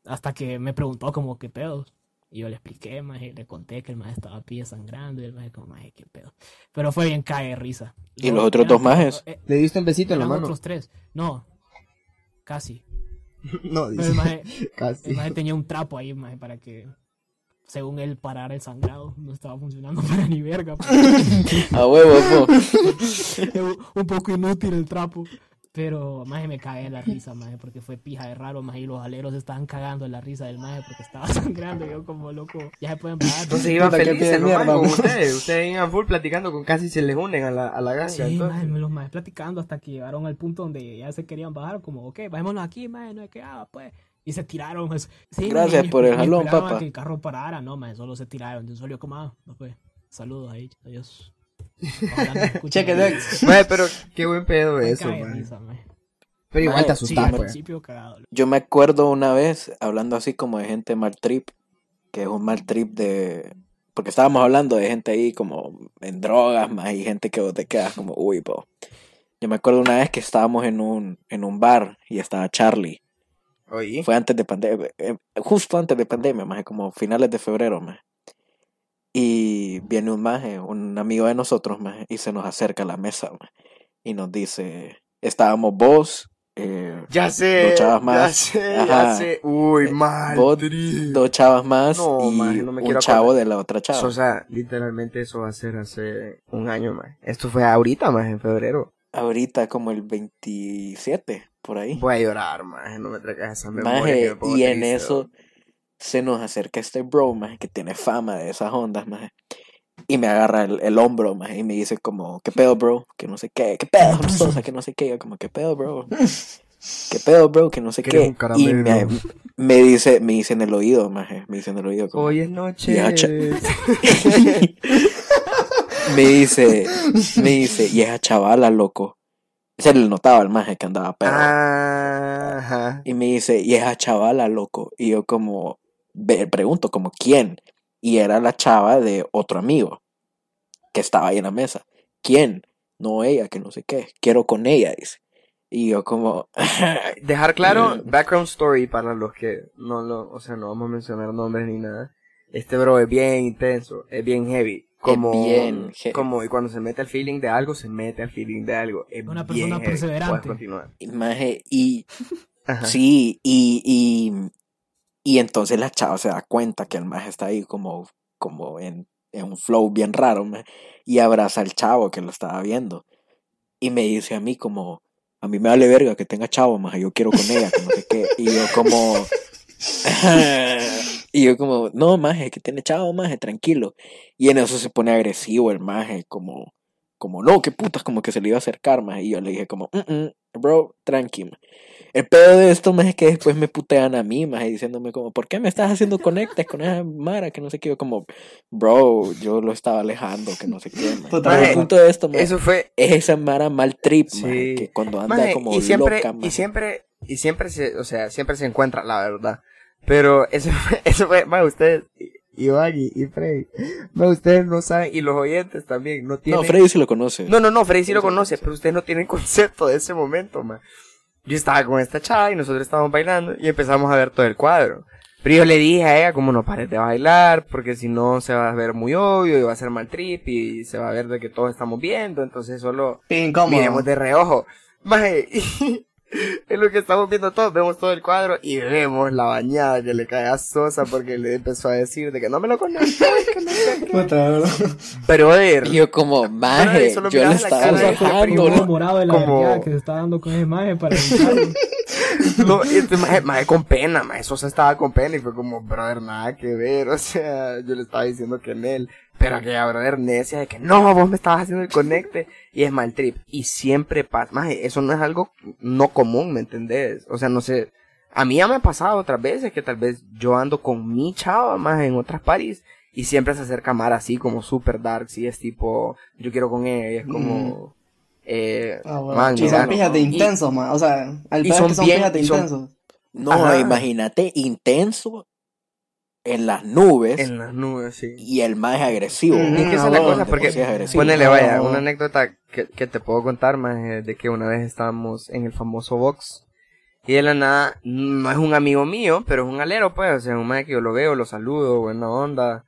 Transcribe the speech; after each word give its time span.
Hasta 0.05 0.35
que 0.35 0.59
me 0.59 0.75
preguntó 0.75 1.12
como 1.12 1.39
qué 1.39 1.49
pedos. 1.49 1.95
Y 2.29 2.41
yo 2.41 2.49
le 2.49 2.57
expliqué, 2.57 3.03
más 3.03 3.21
le 3.23 3.47
conté 3.47 3.83
que 3.85 3.93
el 3.93 3.99
más 3.99 4.12
estaba 4.12 4.43
pie 4.43 4.65
sangrando 4.67 5.23
y 5.23 5.27
el 5.27 5.33
más 5.33 5.49
como, 5.53 5.69
más 5.69 5.81
qué 5.95 6.07
pedo. 6.11 6.35
Pero 6.73 6.91
fue 6.91 7.07
bien 7.07 7.23
cae 7.23 7.51
de 7.51 7.57
risa. 7.57 7.95
¿Y 8.17 8.33
los 8.33 8.45
otros 8.45 8.67
dos 8.67 8.83
majes? 8.83 9.23
eh, 9.27 9.39
¿Le 9.47 9.55
diste 9.57 9.79
un 9.79 9.85
besito 9.85 10.12
en 10.15 10.19
la 10.21 10.27
mano? 10.27 10.43
otros 10.43 10.61
tres. 10.61 10.91
No, 11.15 11.47
casi. 12.45 12.85
No, 13.65 13.87
Pero 13.87 13.91
dice. 13.91 14.09
el 14.09 14.15
maje, 14.15 14.43
Casi. 14.77 15.11
el 15.11 15.17
maje 15.17 15.31
tenía 15.33 15.55
un 15.55 15.65
trapo 15.67 15.99
ahí, 15.99 16.15
maje, 16.15 16.37
para 16.37 16.57
que, 16.59 16.87
según 17.67 17.99
él, 17.99 18.17
parara 18.17 18.55
el 18.55 18.61
sangrado. 18.61 19.15
No 19.17 19.33
estaba 19.33 19.59
funcionando 19.59 20.03
para 20.09 20.27
ni 20.29 20.43
verga. 20.43 20.77
pues. 20.77 21.73
A 21.73 21.87
huevo, 21.87 22.47
po. 22.47 24.01
un 24.01 24.07
poco 24.07 24.33
inútil 24.33 24.75
el 24.75 24.85
trapo. 24.87 25.25
Pero 25.77 26.25
más 26.25 26.49
me 26.49 26.59
cagué 26.59 26.85
de 26.85 26.91
la 26.91 27.03
risa, 27.03 27.35
maje, 27.35 27.59
porque 27.59 27.83
fue 27.83 27.99
pija 27.99 28.27
de 28.27 28.35
raro, 28.35 28.62
más 28.62 28.77
y 28.77 28.87
los 28.87 29.05
aleros 29.05 29.35
estaban 29.35 29.67
cagando 29.67 30.07
de 30.07 30.09
la 30.11 30.23
risa 30.23 30.47
del 30.47 30.57
maje 30.59 30.83
porque 30.89 31.03
estaba 31.03 31.27
sangrando. 31.29 31.85
yo 31.87 32.03
como 32.03 32.33
loco, 32.33 32.59
ya 32.81 32.89
se 32.91 32.97
pueden 32.97 33.19
parar. 33.19 33.43
Entonces 33.43 33.71
iban 33.73 33.91
felices, 33.93 34.41
¿no? 34.41 34.47
mierda, 34.47 34.65
Con 34.65 34.87
ustedes. 34.87 35.35
Ustedes 35.35 35.73
iban 35.75 35.91
full 35.91 36.07
platicando 36.07 36.51
con 36.51 36.65
casi 36.65 36.89
se 36.89 37.03
les 37.03 37.15
unen 37.15 37.45
a 37.45 37.51
la, 37.51 37.69
a 37.69 37.81
la 37.83 37.93
ganga. 37.93 38.09
Sí, 38.09 38.23
entonces. 38.23 38.69
maje, 38.69 38.81
los 38.81 38.91
majes 38.91 39.11
platicando 39.11 39.61
hasta 39.61 39.79
que 39.79 39.91
llegaron 39.91 40.27
al 40.27 40.37
punto 40.37 40.62
donde 40.62 40.97
ya 40.97 41.12
se 41.12 41.27
querían 41.27 41.53
bajar, 41.53 41.83
como, 41.83 42.07
ok, 42.09 42.21
bajémonos 42.31 42.65
aquí, 42.65 42.89
maje, 42.89 43.12
no 43.12 43.23
es 43.23 43.29
que, 43.29 43.43
ah, 43.43 43.69
pues. 43.71 43.93
Y 44.25 44.33
se 44.33 44.43
tiraron. 44.45 44.89
pues. 44.89 45.11
Sí, 45.31 45.51
Gracias 45.51 45.85
ni- 45.85 45.91
por 45.91 46.07
el 46.07 46.17
jalón, 46.17 46.47
papá. 46.47 46.79
que 46.79 46.87
el 46.87 46.93
carro 46.93 47.21
parara, 47.21 47.61
no, 47.61 47.77
maje, 47.77 47.95
solo 47.97 48.17
se 48.17 48.25
tiraron. 48.25 48.61
Entonces 48.62 48.81
salió 48.81 48.99
como, 48.99 49.17
ah, 49.17 49.35
no, 49.45 49.55
pues, 49.55 49.77
saludos 50.09 50.51
ahí, 50.53 50.71
adiós. 50.87 51.35
Dex. 51.79 53.43
Maje, 53.43 53.65
pero 53.67 53.85
qué 54.15 54.27
buen 54.27 54.45
pedo 54.45 54.79
Me 54.79 54.91
eso, 54.91 55.09
maje. 55.09 55.85
Pero 56.51 56.65
igual 56.65 56.87
te 56.87 56.97
Sí, 56.97 57.05
asustás, 57.05 57.25
al 57.27 57.31
pues. 57.31 57.41
principio 57.43 57.83
cagado. 57.83 58.17
Yo 58.31 58.47
me 58.47 58.57
acuerdo 58.57 59.11
una 59.11 59.33
vez, 59.33 59.73
hablando 59.81 60.17
así 60.17 60.35
como 60.35 60.59
de 60.59 60.65
gente 60.65 60.97
mal 60.97 61.17
trip, 61.17 61.51
que 62.12 62.23
es 62.23 62.29
un 62.29 62.45
mal 62.45 62.65
trip 62.65 62.93
de... 62.95 63.55
Porque 63.93 64.11
estábamos 64.11 64.43
hablando 64.43 64.77
de 64.77 64.89
gente 64.89 65.11
ahí 65.11 65.33
como 65.33 65.91
en 66.01 66.21
drogas, 66.21 66.71
más 66.71 66.93
y 66.93 67.03
gente 67.03 67.31
que 67.31 67.41
vos 67.41 67.55
te 67.55 67.67
quedas 67.67 67.95
como, 67.95 68.15
uy, 68.17 68.41
po. 68.43 68.67
Yo 69.41 69.49
me 69.49 69.57
acuerdo 69.57 69.81
una 69.81 69.99
vez 69.99 70.11
que 70.11 70.21
estábamos 70.21 70.65
en 70.65 70.81
un, 70.81 71.19
en 71.29 71.45
un 71.45 71.61
bar 71.61 71.99
y 72.09 72.19
estaba 72.19 72.49
Charlie. 72.49 73.03
Oye. 73.71 74.03
Fue 74.03 74.15
antes 74.15 74.37
de 74.37 74.45
pandemia, 74.45 74.89
eh, 74.99 75.17
justo 75.37 75.77
antes 75.77 75.97
de 75.97 76.07
pandemia, 76.07 76.45
más 76.45 76.62
como 76.65 76.93
finales 76.93 77.31
de 77.31 77.39
febrero, 77.39 77.81
más. 77.81 77.99
Y 79.19 79.81
viene 79.81 80.11
un 80.13 80.21
maje, 80.21 80.61
un 80.61 80.99
amigo 80.99 81.25
de 81.25 81.35
nosotros, 81.35 81.81
más, 81.81 81.97
y 82.07 82.19
se 82.19 82.35
nos 82.35 82.45
acerca 82.45 82.83
a 82.83 82.87
la 82.87 82.99
mesa, 82.99 83.31
maje, 83.31 83.51
y 84.05 84.13
nos 84.13 84.31
dice, 84.31 84.99
estábamos 85.23 85.73
vos, 85.75 86.29
eh, 86.55 87.03
Ya 87.09 87.31
sé. 87.31 87.63
Dos 87.71 87.75
chavas 87.79 88.01
Ya 88.01 88.05
más. 88.05 88.37
sé, 88.37 88.77
Ajá. 88.77 88.87
ya 88.87 89.15
sé. 89.15 89.41
Uy, 89.43 89.87
Eh, 89.89 89.91
mal. 89.93 90.37
vos, 90.37 90.59
dos 91.13 91.31
chavas 91.31 91.65
más 91.65 91.97
No, 91.97 92.31
y 92.31 92.35
maje, 92.37 92.63
no 92.63 92.73
me 92.73 92.83
un 92.83 92.99
chavo 92.99 93.25
acordar. 93.31 93.39
de 93.45 93.49
la 93.49 93.57
otra 93.57 93.81
chava. 93.81 94.03
O 94.07 94.11
sea, 94.11 94.45
literalmente 94.51 95.23
eso 95.23 95.41
va 95.41 95.49
a 95.49 95.53
ser 95.53 95.77
hace 95.77 96.43
un 96.51 96.69
año 96.69 96.93
más. 96.93 97.17
Esto 97.23 97.49
fue 97.49 97.65
ahorita 97.65 98.11
más, 98.11 98.27
en 98.27 98.39
febrero. 98.39 98.93
Ahorita 99.13 99.67
como 99.67 99.93
el 99.93 100.03
27, 100.03 101.49
por 101.63 101.79
ahí. 101.79 101.99
Voy 101.99 102.15
a 102.17 102.19
llorar, 102.21 102.65
más. 102.65 103.01
No 103.01 103.09
me 103.11 103.19
traigas 103.21 103.59
esa 103.61 103.71
memoria. 103.71 104.01
Maje, 104.01 104.37
que 104.39 104.47
me 104.47 104.59
y 104.59 104.65
en 104.65 104.83
eso 104.83 105.31
se 105.99 106.23
nos 106.23 106.41
acerca 106.41 106.81
este 106.81 107.03
bro, 107.03 107.35
maje, 107.35 107.59
que 107.59 107.69
tiene 107.69 107.95
fama 107.95 108.37
de 108.37 108.51
esas 108.51 108.73
ondas, 108.73 109.07
maje. 109.07 109.31
Y 110.09 110.19
me 110.19 110.29
agarra 110.29 110.65
el, 110.65 110.81
el 110.83 110.99
hombro, 110.99 111.35
maje, 111.35 111.59
y 111.59 111.65
me 111.65 111.75
dice 111.75 111.97
como, 111.99 112.41
¿qué 112.41 112.53
pedo, 112.53 112.77
bro? 112.77 113.07
Que 113.17 113.27
no 113.27 113.39
sé 113.39 113.51
qué, 113.55 113.77
¿qué 113.79 113.87
pedo, 113.87 114.19
Sosa? 114.29 114.63
Que 114.65 114.73
no 114.73 114.83
sé 114.83 114.95
qué, 114.95 115.09
yo 115.09 115.19
como, 115.19 115.37
¿qué 115.37 115.49
pedo, 115.49 115.75
bro? 115.75 116.07
¿Qué 117.11 117.19
pedo, 117.25 117.49
bro? 117.49 117.71
Que 117.71 117.81
no 117.81 117.93
sé 117.93 118.03
qué. 118.03 118.35
Y 118.57 118.75
me, 118.75 119.07
me 119.57 119.83
dice, 119.83 120.21
me 120.21 120.35
dice 120.35 120.53
en 120.53 120.63
el 120.63 120.75
oído, 120.75 121.11
maje, 121.11 121.45
me 121.49 121.57
dice 121.57 121.71
en 121.71 121.79
el 121.79 121.87
oído 121.87 122.09
como, 122.09 122.25
Hoy 122.25 122.41
es 122.41 122.51
noche. 122.51 122.95
Me 126.15 126.23
dice, 126.23 126.87
me 127.43 127.51
dice, 127.51 127.89
y 127.89 128.03
esa 128.03 128.19
chavala, 128.19 128.71
loco. 128.71 129.19
Se 129.77 129.93
le 129.93 130.09
notaba 130.09 130.41
el 130.43 130.49
maje 130.49 130.77
que 130.77 130.87
andaba 130.87 131.13
perro. 131.15 131.37
Ah. 131.37 132.59
Ajá. 132.59 133.03
Y 133.05 133.15
me 133.15 133.27
dice, 133.27 133.61
y 133.61 133.75
esa 133.75 133.97
chavala, 133.97 134.49
loco. 134.49 134.93
Y 134.97 135.11
yo 135.11 135.25
como, 135.25 135.79
pregunto, 136.51 136.91
como, 136.91 137.11
¿quién? 137.11 137.59
Y 138.01 138.19
era 138.19 138.41
la 138.41 138.55
chava 138.55 139.01
de 139.01 139.27
otro 139.33 139.59
amigo 139.59 140.03
que 140.93 141.01
estaba 141.01 141.29
ahí 141.29 141.39
en 141.39 141.45
la 141.45 141.51
mesa. 141.51 141.85
¿Quién? 142.23 142.63
No 142.99 143.25
ella, 143.25 143.49
que 143.49 143.61
no 143.61 143.71
sé 143.71 143.83
qué. 143.83 144.09
Quiero 144.21 144.47
con 144.47 144.67
ella, 144.67 144.95
dice. 144.99 145.19
Y 145.69 145.89
yo 145.91 146.05
como, 146.05 146.49
Dejar 147.23 147.55
claro, 147.55 147.97
Mm. 147.97 148.11
background 148.11 148.47
story 148.49 148.87
para 148.87 149.15
los 149.15 149.33
que 149.33 149.65
no 149.77 150.03
lo, 150.03 150.31
o 150.31 150.41
sea, 150.41 150.57
no 150.57 150.69
vamos 150.69 150.87
a 150.87 150.93
mencionar 150.93 151.35
nombres 151.35 151.67
ni 151.67 151.79
nada. 151.79 152.15
Este 152.53 152.77
bro 152.79 152.99
es 153.01 153.09
bien 153.09 153.45
intenso, 153.45 154.05
es 154.09 154.25
bien 154.25 154.47
heavy. 154.49 154.89
Como, 155.01 155.45
bien 155.45 155.93
heavy. 155.95 156.13
como, 156.13 156.43
y 156.45 156.49
cuando 156.49 156.71
se 156.71 156.81
mete 156.81 157.01
al 157.03 157.09
feeling 157.09 157.41
de 157.41 157.49
algo, 157.49 157.75
se 157.75 157.89
mete 157.89 158.23
al 158.23 158.31
feeling 158.31 158.65
de 158.65 158.75
algo. 158.77 159.07
Es 159.11 159.25
Una 159.27 159.43
bien 159.43 159.47
persona 159.47 159.75
heavy. 159.77 159.87
perseverante. 159.87 160.31
Puedes 160.31 160.47
continuar. 160.47 160.91
y 161.01 161.63
y. 161.71 162.07
Sí, 162.85 163.41
y, 163.43 163.83
y, 163.85 164.33
y 165.27 165.41
entonces 165.41 165.81
la 165.81 165.91
chava 165.91 166.19
se 166.19 166.29
da 166.29 166.41
cuenta 166.41 166.87
que 166.87 166.99
el 166.99 167.05
maje 167.05 167.29
está 167.29 167.47
ahí 167.47 167.65
como, 167.65 168.09
como 168.39 168.79
en, 168.79 169.09
en 169.33 169.47
un 169.47 169.57
flow 169.57 169.91
bien 169.91 170.12
raro, 170.12 170.45
maje, 170.45 170.65
y 171.05 171.19
abraza 171.19 171.62
al 171.62 171.73
chavo 171.73 172.12
que 172.12 172.21
lo 172.21 172.31
estaba 172.31 172.62
viendo. 172.62 173.05
Y 173.81 173.91
me 173.91 174.03
dice 174.03 174.37
a 174.37 174.41
mí 174.41 174.55
como, 174.55 175.03
a 175.41 175.49
mí 175.49 175.59
me 175.59 175.69
vale 175.69 175.89
verga 175.89 176.15
que 176.15 176.27
tenga 176.27 176.47
chavo, 176.47 176.79
maje, 176.79 177.01
yo 177.01 177.11
quiero 177.11 177.33
con 177.33 177.41
ella, 177.41 177.73
que 177.73 177.83
no 177.83 177.91
sé 177.91 178.07
qué. 178.09 178.29
Y 178.39 178.45
yo 178.45 178.62
como, 178.73 179.17
y 181.33 181.45
yo 181.45 181.57
como, 181.57 181.91
no, 181.93 182.17
maje, 182.19 182.53
que 182.53 182.61
tiene 182.61 182.83
chavo, 182.83 183.12
maje, 183.12 183.37
tranquilo. 183.37 183.97
Y 184.39 184.51
en 184.51 184.59
eso 184.59 184.79
se 184.79 184.91
pone 184.91 185.11
agresivo 185.11 185.73
el 185.73 185.81
maje, 185.81 186.25
como, 186.29 186.73
como, 187.19 187.43
no, 187.43 187.62
qué 187.62 187.73
putas, 187.73 188.05
como 188.05 188.23
que 188.23 188.31
se 188.31 188.41
le 188.41 188.51
iba 188.51 188.59
a 188.59 188.62
acercar, 188.62 189.03
maje. 189.03 189.25
Y 189.25 189.31
yo 189.31 189.41
le 189.41 189.51
dije 189.51 189.67
como, 189.67 189.91
"Mm, 189.93 190.12
mm, 190.12 190.61
bro, 190.61 190.95
tranqui, 191.03 191.47
maje". 191.47 191.59
El 192.17 192.27
pedo 192.27 192.57
de 192.57 192.71
esto, 192.71 192.95
más 192.95 193.05
es 193.05 193.15
que 193.15 193.27
después 193.27 193.55
me 193.57 193.69
putean 193.69 194.15
a 194.15 194.23
mí, 194.23 194.47
más 194.47 194.65
diciéndome 194.65 195.13
como, 195.13 195.33
¿por 195.33 195.47
qué 195.47 195.61
me 195.61 195.69
estás 195.69 195.93
haciendo 195.93 196.19
conectes 196.19 196.67
con 196.67 196.81
esa 196.81 197.05
Mara? 197.05 197.51
Que 197.51 197.61
no 197.61 197.69
sé 197.69 197.79
qué, 197.79 197.91
yo 197.91 197.99
como, 197.99 198.25
bro, 198.71 199.35
yo 199.35 199.61
lo 199.61 199.71
estaba 199.71 200.01
alejando, 200.01 200.53
que 200.59 200.67
no 200.67 200.81
sé 200.81 200.91
qué, 200.91 201.11
maje". 201.17 201.29
Puta, 201.29 201.51
Pero 201.51 201.63
el 201.63 201.75
punto 201.75 201.97
de 201.97 202.09
esto, 202.09 202.31
maje, 202.31 202.43
Eso 202.43 202.59
fue, 202.59 202.91
es 202.97 203.13
esa 203.13 203.37
Mara 203.37 203.69
mal 203.69 203.97
trip, 203.97 204.31
Sí. 204.31 204.41
que 204.41 204.91
cuando 204.95 205.21
anda 205.21 205.53
como 205.53 205.75
y 205.75 205.83
siempre, 205.83 206.17
loca, 206.17 206.35
y 206.41 206.51
siempre, 206.51 207.05
y 207.27 207.37
siempre 207.37 207.69
se, 207.69 207.99
o 207.99 208.05
sea, 208.05 208.31
siempre 208.31 208.57
se 208.57 208.65
encuentra, 208.65 209.05
la 209.05 209.21
verdad. 209.21 209.61
Pero 210.07 210.49
eso 210.51 210.71
fue, 210.89 211.03
eso 211.05 211.27
fue, 211.27 211.45
ma, 211.45 211.65
ustedes, 211.65 212.05
Iván 212.57 212.95
y, 212.97 213.13
y 213.15 213.27
Freddy, 213.27 213.67
ma, 214.15 214.29
ustedes 214.29 214.65
no 214.65 214.81
saben, 214.81 215.11
y 215.15 215.21
los 215.21 215.37
oyentes 215.37 215.85
también, 215.85 216.27
no 216.27 216.39
tienen. 216.39 216.63
No, 216.63 216.67
Freddy 216.67 216.89
sí 216.89 216.99
lo 216.99 217.07
conoce. 217.07 217.45
No, 217.45 217.61
no, 217.61 217.71
no, 217.71 217.85
Freddy 217.85 218.05
sí 218.05 218.15
lo 218.15 218.23
conoce, 218.23 218.57
pero 218.57 218.73
ustedes 218.73 218.95
no 218.95 219.03
tienen 219.05 219.27
concepto 219.27 219.87
de 219.87 219.97
ese 219.97 220.15
momento, 220.15 220.65
ma. 220.65 220.81
Yo 221.47 221.57
estaba 221.57 221.85
con 221.85 222.01
esta 222.01 222.21
chava 222.21 222.51
y 222.51 222.57
nosotros 222.57 222.83
estábamos 222.83 223.13
bailando 223.13 223.55
y 223.59 223.69
empezamos 223.69 224.11
a 224.13 224.17
ver 224.17 224.31
todo 224.31 224.47
el 224.47 224.57
cuadro. 224.57 225.05
Pero 225.43 225.59
yo 225.59 225.65
le 225.65 225.77
dije 225.77 226.05
a 226.05 226.19
ella 226.19 226.33
como 226.33 226.51
no 226.51 226.65
pares 226.65 226.91
de 226.91 226.99
bailar, 226.99 227.67
porque 227.67 227.95
si 227.95 228.09
no 228.09 228.41
se 228.41 228.53
va 228.53 228.69
a 228.69 228.75
ver 228.75 228.95
muy 228.95 229.15
obvio 229.15 229.59
y 229.59 229.63
va 229.63 229.73
a 229.73 229.77
ser 229.77 229.91
mal 229.91 230.09
trip 230.09 230.49
y 230.49 230.85
se 230.85 230.99
va 230.99 231.09
a 231.09 231.13
ver 231.13 231.29
de 231.29 231.39
que 231.39 231.49
todos 231.49 231.71
estamos 231.71 232.01
viendo, 232.01 232.43
entonces 232.43 232.81
solo 232.81 233.21
incómodo. 233.29 233.77
miremos 233.77 234.05
de 234.05 234.15
reojo. 234.17 234.67
Maje, 235.05 235.49
y 235.53 236.06
en 236.69 236.81
lo 236.81 236.91
que 236.91 236.99
estamos 236.99 237.29
viendo 237.31 237.53
todos, 237.53 237.73
vemos 237.73 237.99
todo 237.99 238.12
el 238.12 238.23
cuadro 238.23 238.59
y 238.62 238.79
vemos 238.79 239.33
la 239.33 239.45
bañada 239.45 240.03
que 240.03 240.12
le 240.15 240.27
cae 240.27 240.47
a 240.47 240.59
Sosa 240.59 241.05
porque 241.05 241.39
le 241.39 241.55
empezó 241.55 241.89
a 241.89 241.93
decir 241.93 242.33
de 242.33 242.41
que 242.41 242.49
no 242.49 242.59
me 242.61 242.69
lo 242.69 242.79
conozco, 242.79 243.25
bro. 244.12 244.65
Brother, 245.27 245.87
Y 245.87 245.93
yo 245.93 246.11
como, 246.11 246.49
maje, 246.49 247.12
yo 247.15 247.21
le 247.49 247.55
estaba 247.55 247.91
ese 247.91 248.05
dejando, 248.07 248.69
enamorado 248.69 249.19
de 249.19 249.27
la 249.27 249.35
como- 249.35 249.81
que 249.83 249.91
se 249.91 249.97
está 249.97 250.15
dando 250.15 250.41
con 250.41 250.53
esa 250.53 250.62
imagen 250.62 250.99
para. 250.99 251.17
No, 252.67 252.83
este 252.85 253.17
maje, 253.17 253.41
maje 253.41 253.67
con 253.67 253.85
pena, 253.85 254.23
maje, 254.23 254.43
Sosa 254.45 254.67
estaba 254.67 254.97
con 254.97 255.12
pena 255.12 255.37
y 255.37 255.41
fue 255.41 255.55
como, 255.55 255.81
brother, 255.83 256.23
nada 256.23 256.57
que 256.57 256.75
ver, 256.75 257.09
o 257.11 257.19
sea, 257.19 257.81
yo 257.81 257.95
le 257.95 258.03
estaba 258.03 258.25
diciendo 258.25 258.61
que 258.61 258.71
en 258.73 258.85
él, 258.85 259.09
pero 259.38 259.57
aquella 259.57 259.87
brother 259.87 260.18
necia 260.18 260.59
de 260.59 260.66
que 260.66 260.79
no, 260.79 261.14
vos 261.14 261.29
me 261.29 261.37
estabas 261.37 261.62
haciendo 261.62 261.83
el 261.85 261.90
conecte, 261.90 262.46
y 262.72 262.83
es 262.85 262.92
mal 262.92 263.12
trip, 263.14 263.37
y 263.46 263.64
siempre 263.64 264.25
pasa, 264.25 264.53
maje, 264.53 264.87
eso 264.87 265.01
no 265.03 265.12
es 265.12 265.20
algo 265.20 265.51
no 265.81 266.09
común, 266.09 266.53
¿me 266.53 266.61
entendés? 266.61 267.27
O 267.31 267.38
sea, 267.38 267.49
no 267.49 267.61
sé, 267.61 267.90
a 268.33 268.44
mí 268.44 268.57
ya 268.57 268.68
me 268.68 268.75
ha 268.77 268.81
pasado 268.81 269.18
otras 269.18 269.40
veces 269.40 269.72
que 269.72 269.83
tal 269.83 269.96
vez 269.96 270.22
yo 270.38 270.57
ando 270.57 270.83
con 270.83 271.14
mi 271.14 271.33
chava, 271.35 271.77
más 271.79 272.03
en 272.03 272.14
otras 272.16 272.40
paris, 272.40 272.83
y 273.12 273.25
siempre 273.25 273.55
se 273.55 273.62
acerca 273.62 273.94
Mara 273.94 274.16
así 274.16 274.37
como 274.37 274.61
super 274.62 275.01
dark, 275.01 275.31
si 275.31 275.46
es 275.46 275.59
tipo, 275.59 276.16
yo 276.38 276.53
quiero 276.53 276.68
con 276.68 276.87
ella, 276.87 277.11
y 277.12 277.16
es 277.16 277.27
como, 277.27 277.94
eh, 278.44 279.01
Ah, 279.05 279.18
bueno. 279.20 279.40
man, 279.40 279.57
y 279.59 279.62
mira, 279.62 279.81
son 279.81 279.88
pijas 279.88 280.12
de 280.12 280.18
y- 280.20 280.22
intensos, 280.25 280.72
man. 280.72 280.90
O 280.90 280.99
sea, 280.99 281.33
al 281.51 281.66
y 281.66 281.72
son 281.72 281.88
que 281.88 281.94
son 281.94 282.05
bien- 282.05 282.18
pijas 282.18 282.33
de 282.33 282.40
y 282.40 282.44
son- 282.44 282.57
intensos. 282.59 282.90
No, 283.33 283.53
Ajá. 283.53 283.79
imagínate, 283.79 284.53
intenso 284.55 285.46
en 286.47 286.67
las 286.67 286.85
nubes 286.85 287.41
en 287.41 287.59
las 287.59 287.75
nubes, 287.75 288.15
sí. 288.15 288.35
y 288.39 288.61
el 288.63 288.77
más 288.77 289.01
agresivo. 289.01 289.57
Ujú, 289.57 289.67
Y 289.75 289.77
que 289.77 289.95
esa 289.97 290.07
es 290.07 290.13
la 290.13 290.21
bueno, 290.21 290.25
cosa, 290.25 290.47
porque 290.47 290.73
sí 290.73 290.81
es 290.81 291.15
ponele, 291.15 291.47
vaya, 291.47 291.77
no. 291.79 291.89
una 291.89 291.99
anécdota 291.99 292.55
que, 292.71 292.87
que 292.87 293.07
te 293.07 293.21
puedo 293.21 293.43
contar 293.43 293.77
más 293.77 294.25
de 294.25 294.37
que 294.37 294.49
una 294.49 294.67
vez 294.67 294.83
estábamos 294.83 295.51
en 295.51 295.65
el 295.67 295.73
famoso 295.73 296.17
box 296.17 296.65
y 297.27 297.33
de 297.35 297.43
la 297.43 297.55
nada, 297.55 297.99
no 298.05 298.51
es 298.51 298.57
un 298.57 298.73
amigo 298.73 299.05
mío, 299.05 299.45
pero 299.49 299.67
es 299.67 299.73
un 299.75 299.81
alero, 299.81 300.15
pues, 300.15 300.33
o 300.37 300.41
sea, 300.41 300.57
un 300.57 300.67
man 300.67 300.85
que 300.85 300.93
yo 300.93 301.01
lo 301.01 301.13
veo, 301.13 301.35
lo 301.35 301.45
saludo, 301.45 302.01
buena 302.01 302.31
onda 302.31 302.85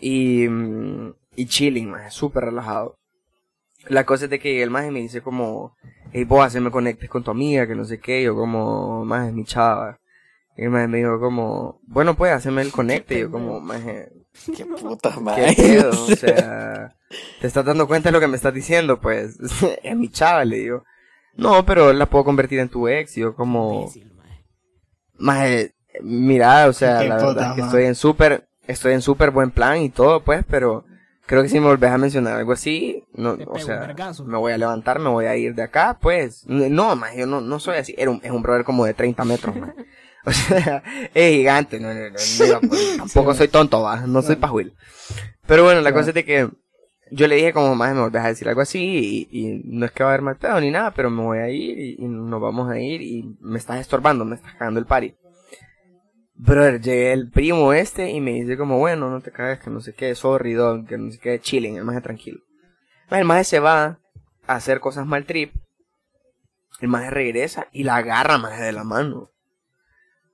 y, 0.00 0.46
mm, 0.48 1.14
y 1.34 1.46
chilling, 1.46 1.90
más, 1.90 2.14
súper 2.14 2.44
relajado. 2.44 2.96
La 3.88 4.04
cosa 4.06 4.24
es 4.26 4.30
de 4.30 4.38
que 4.38 4.62
el 4.62 4.70
maje 4.70 4.92
me 4.92 5.00
dice 5.00 5.20
como, 5.20 5.74
hey, 6.12 6.22
vos 6.24 6.46
haceme 6.46 6.70
conectes 6.70 7.10
con 7.10 7.24
tu 7.24 7.32
amiga, 7.32 7.66
que 7.66 7.74
no 7.74 7.84
sé 7.84 7.98
qué, 7.98 8.22
yo 8.22 8.36
como, 8.36 9.04
más 9.04 9.26
es 9.28 9.34
mi 9.34 9.44
chava. 9.44 9.98
Y 10.56 10.64
el 10.64 10.70
maje 10.70 10.88
me 10.88 10.98
dijo 10.98 11.18
como, 11.18 11.80
bueno, 11.86 12.14
pues, 12.14 12.32
haceme 12.32 12.62
el 12.62 12.72
conecte, 12.72 13.16
y 13.16 13.20
yo 13.20 13.30
como, 13.30 13.60
maje, 13.60 14.10
Qué 14.56 14.64
puta 14.80 15.12
¿Qué 15.14 15.20
madre. 15.20 15.54
pedo? 15.56 15.90
O 15.90 16.06
sea, 16.16 16.94
¿te 17.40 17.46
estás 17.46 17.64
dando 17.64 17.86
cuenta 17.86 18.08
de 18.08 18.12
lo 18.12 18.20
que 18.20 18.28
me 18.28 18.36
estás 18.36 18.54
diciendo? 18.54 19.00
Pues, 19.00 19.36
es 19.82 19.96
mi 19.96 20.08
chava, 20.08 20.44
le 20.44 20.56
digo. 20.58 20.84
No, 21.34 21.64
pero 21.64 21.92
la 21.92 22.06
puedo 22.06 22.24
convertir 22.24 22.58
en 22.58 22.68
tu 22.68 22.88
ex. 22.88 23.16
Y 23.16 23.20
yo 23.20 23.34
como, 23.34 23.90
más, 25.18 25.48
mira, 26.02 26.66
o 26.66 26.72
sea, 26.72 27.00
Qué 27.00 27.08
la 27.08 27.16
puta 27.16 27.26
verdad 27.28 27.50
es 27.50 27.54
que 27.54 27.60
estoy 27.62 27.84
en 27.84 27.94
súper, 27.94 28.48
estoy 28.66 28.92
en 28.92 29.02
súper 29.02 29.30
buen 29.30 29.50
plan 29.50 29.78
y 29.80 29.88
todo, 29.88 30.22
pues, 30.22 30.44
pero 30.48 30.84
creo 31.26 31.42
que 31.42 31.48
si 31.48 31.60
me 31.60 31.66
volvés 31.66 31.90
a 31.90 31.98
mencionar 31.98 32.36
algo 32.36 32.52
así, 32.52 33.04
no, 33.14 33.38
o 33.46 33.58
sea, 33.58 33.94
me 34.26 34.36
voy 34.36 34.52
a 34.52 34.58
levantar, 34.58 34.98
me 34.98 35.08
voy 35.08 35.24
a 35.24 35.36
ir 35.36 35.54
de 35.54 35.62
acá, 35.62 35.96
pues. 36.00 36.44
No, 36.46 36.94
más, 36.96 37.16
yo 37.16 37.26
no, 37.26 37.40
no 37.40 37.58
soy 37.60 37.78
así. 37.78 37.94
Era 37.96 38.10
un, 38.10 38.20
es 38.22 38.30
un 38.30 38.42
brother 38.42 38.64
como 38.64 38.84
de 38.84 38.92
30 38.92 39.24
metros, 39.24 39.56
más. 39.56 39.72
O 40.26 40.32
sea, 40.32 40.82
es 41.14 41.34
gigante, 41.34 41.80
no, 41.80 41.92
no, 41.92 42.00
no, 42.00 42.60
no, 42.60 42.96
tampoco 42.96 43.34
soy 43.34 43.48
tonto, 43.48 43.82
va, 43.82 44.06
no 44.06 44.22
soy 44.22 44.36
pajuil. 44.36 44.72
Pero 45.46 45.64
bueno, 45.64 45.80
la 45.80 45.92
cosa 45.92 46.10
es 46.10 46.14
de 46.14 46.24
que 46.24 46.48
yo 47.10 47.26
le 47.26 47.36
dije 47.36 47.52
como, 47.52 47.74
más 47.74 47.92
me 47.94 48.00
volvés 48.00 48.22
a 48.22 48.28
decir 48.28 48.48
algo 48.48 48.60
así 48.60 49.28
y, 49.30 49.38
y 49.38 49.62
no 49.64 49.84
es 49.84 49.92
que 49.92 50.04
va 50.04 50.10
a 50.10 50.12
haber 50.12 50.22
mal 50.22 50.36
pedo 50.36 50.60
ni 50.60 50.70
nada, 50.70 50.92
pero 50.92 51.10
me 51.10 51.22
voy 51.22 51.38
a 51.38 51.50
ir 51.50 51.78
y, 51.78 51.96
y 51.98 52.06
nos 52.06 52.40
vamos 52.40 52.70
a 52.70 52.78
ir 52.78 53.02
y 53.02 53.36
me 53.40 53.58
estás 53.58 53.80
estorbando, 53.80 54.24
me 54.24 54.36
estás 54.36 54.54
cagando 54.54 54.80
el 54.80 54.86
party. 54.86 55.14
Brother, 56.34 56.80
llegué 56.80 57.12
el 57.12 57.30
primo 57.30 57.72
este 57.72 58.10
y 58.10 58.20
me 58.20 58.32
dice 58.32 58.56
como, 58.56 58.78
bueno, 58.78 59.10
no 59.10 59.20
te 59.20 59.30
cagues, 59.30 59.60
que 59.60 59.70
no 59.70 59.80
sé 59.80 59.92
qué, 59.94 60.14
sorry, 60.14 60.54
dog, 60.54 60.86
que 60.86 60.96
no 60.96 61.10
sé 61.10 61.18
qué, 61.18 61.40
chilling, 61.40 61.76
el 61.76 61.84
más 61.84 62.02
tranquilo. 62.02 62.40
El 63.10 63.24
más 63.24 63.46
se 63.46 63.60
va 63.60 63.98
a 64.46 64.54
hacer 64.54 64.80
cosas 64.80 65.06
mal 65.06 65.26
trip, 65.26 65.54
el 66.80 66.88
más 66.88 67.10
regresa 67.10 67.68
y 67.72 67.84
la 67.84 67.96
agarra 67.96 68.38
más 68.38 68.58
de 68.58 68.72
la 68.72 68.84
mano. 68.84 69.31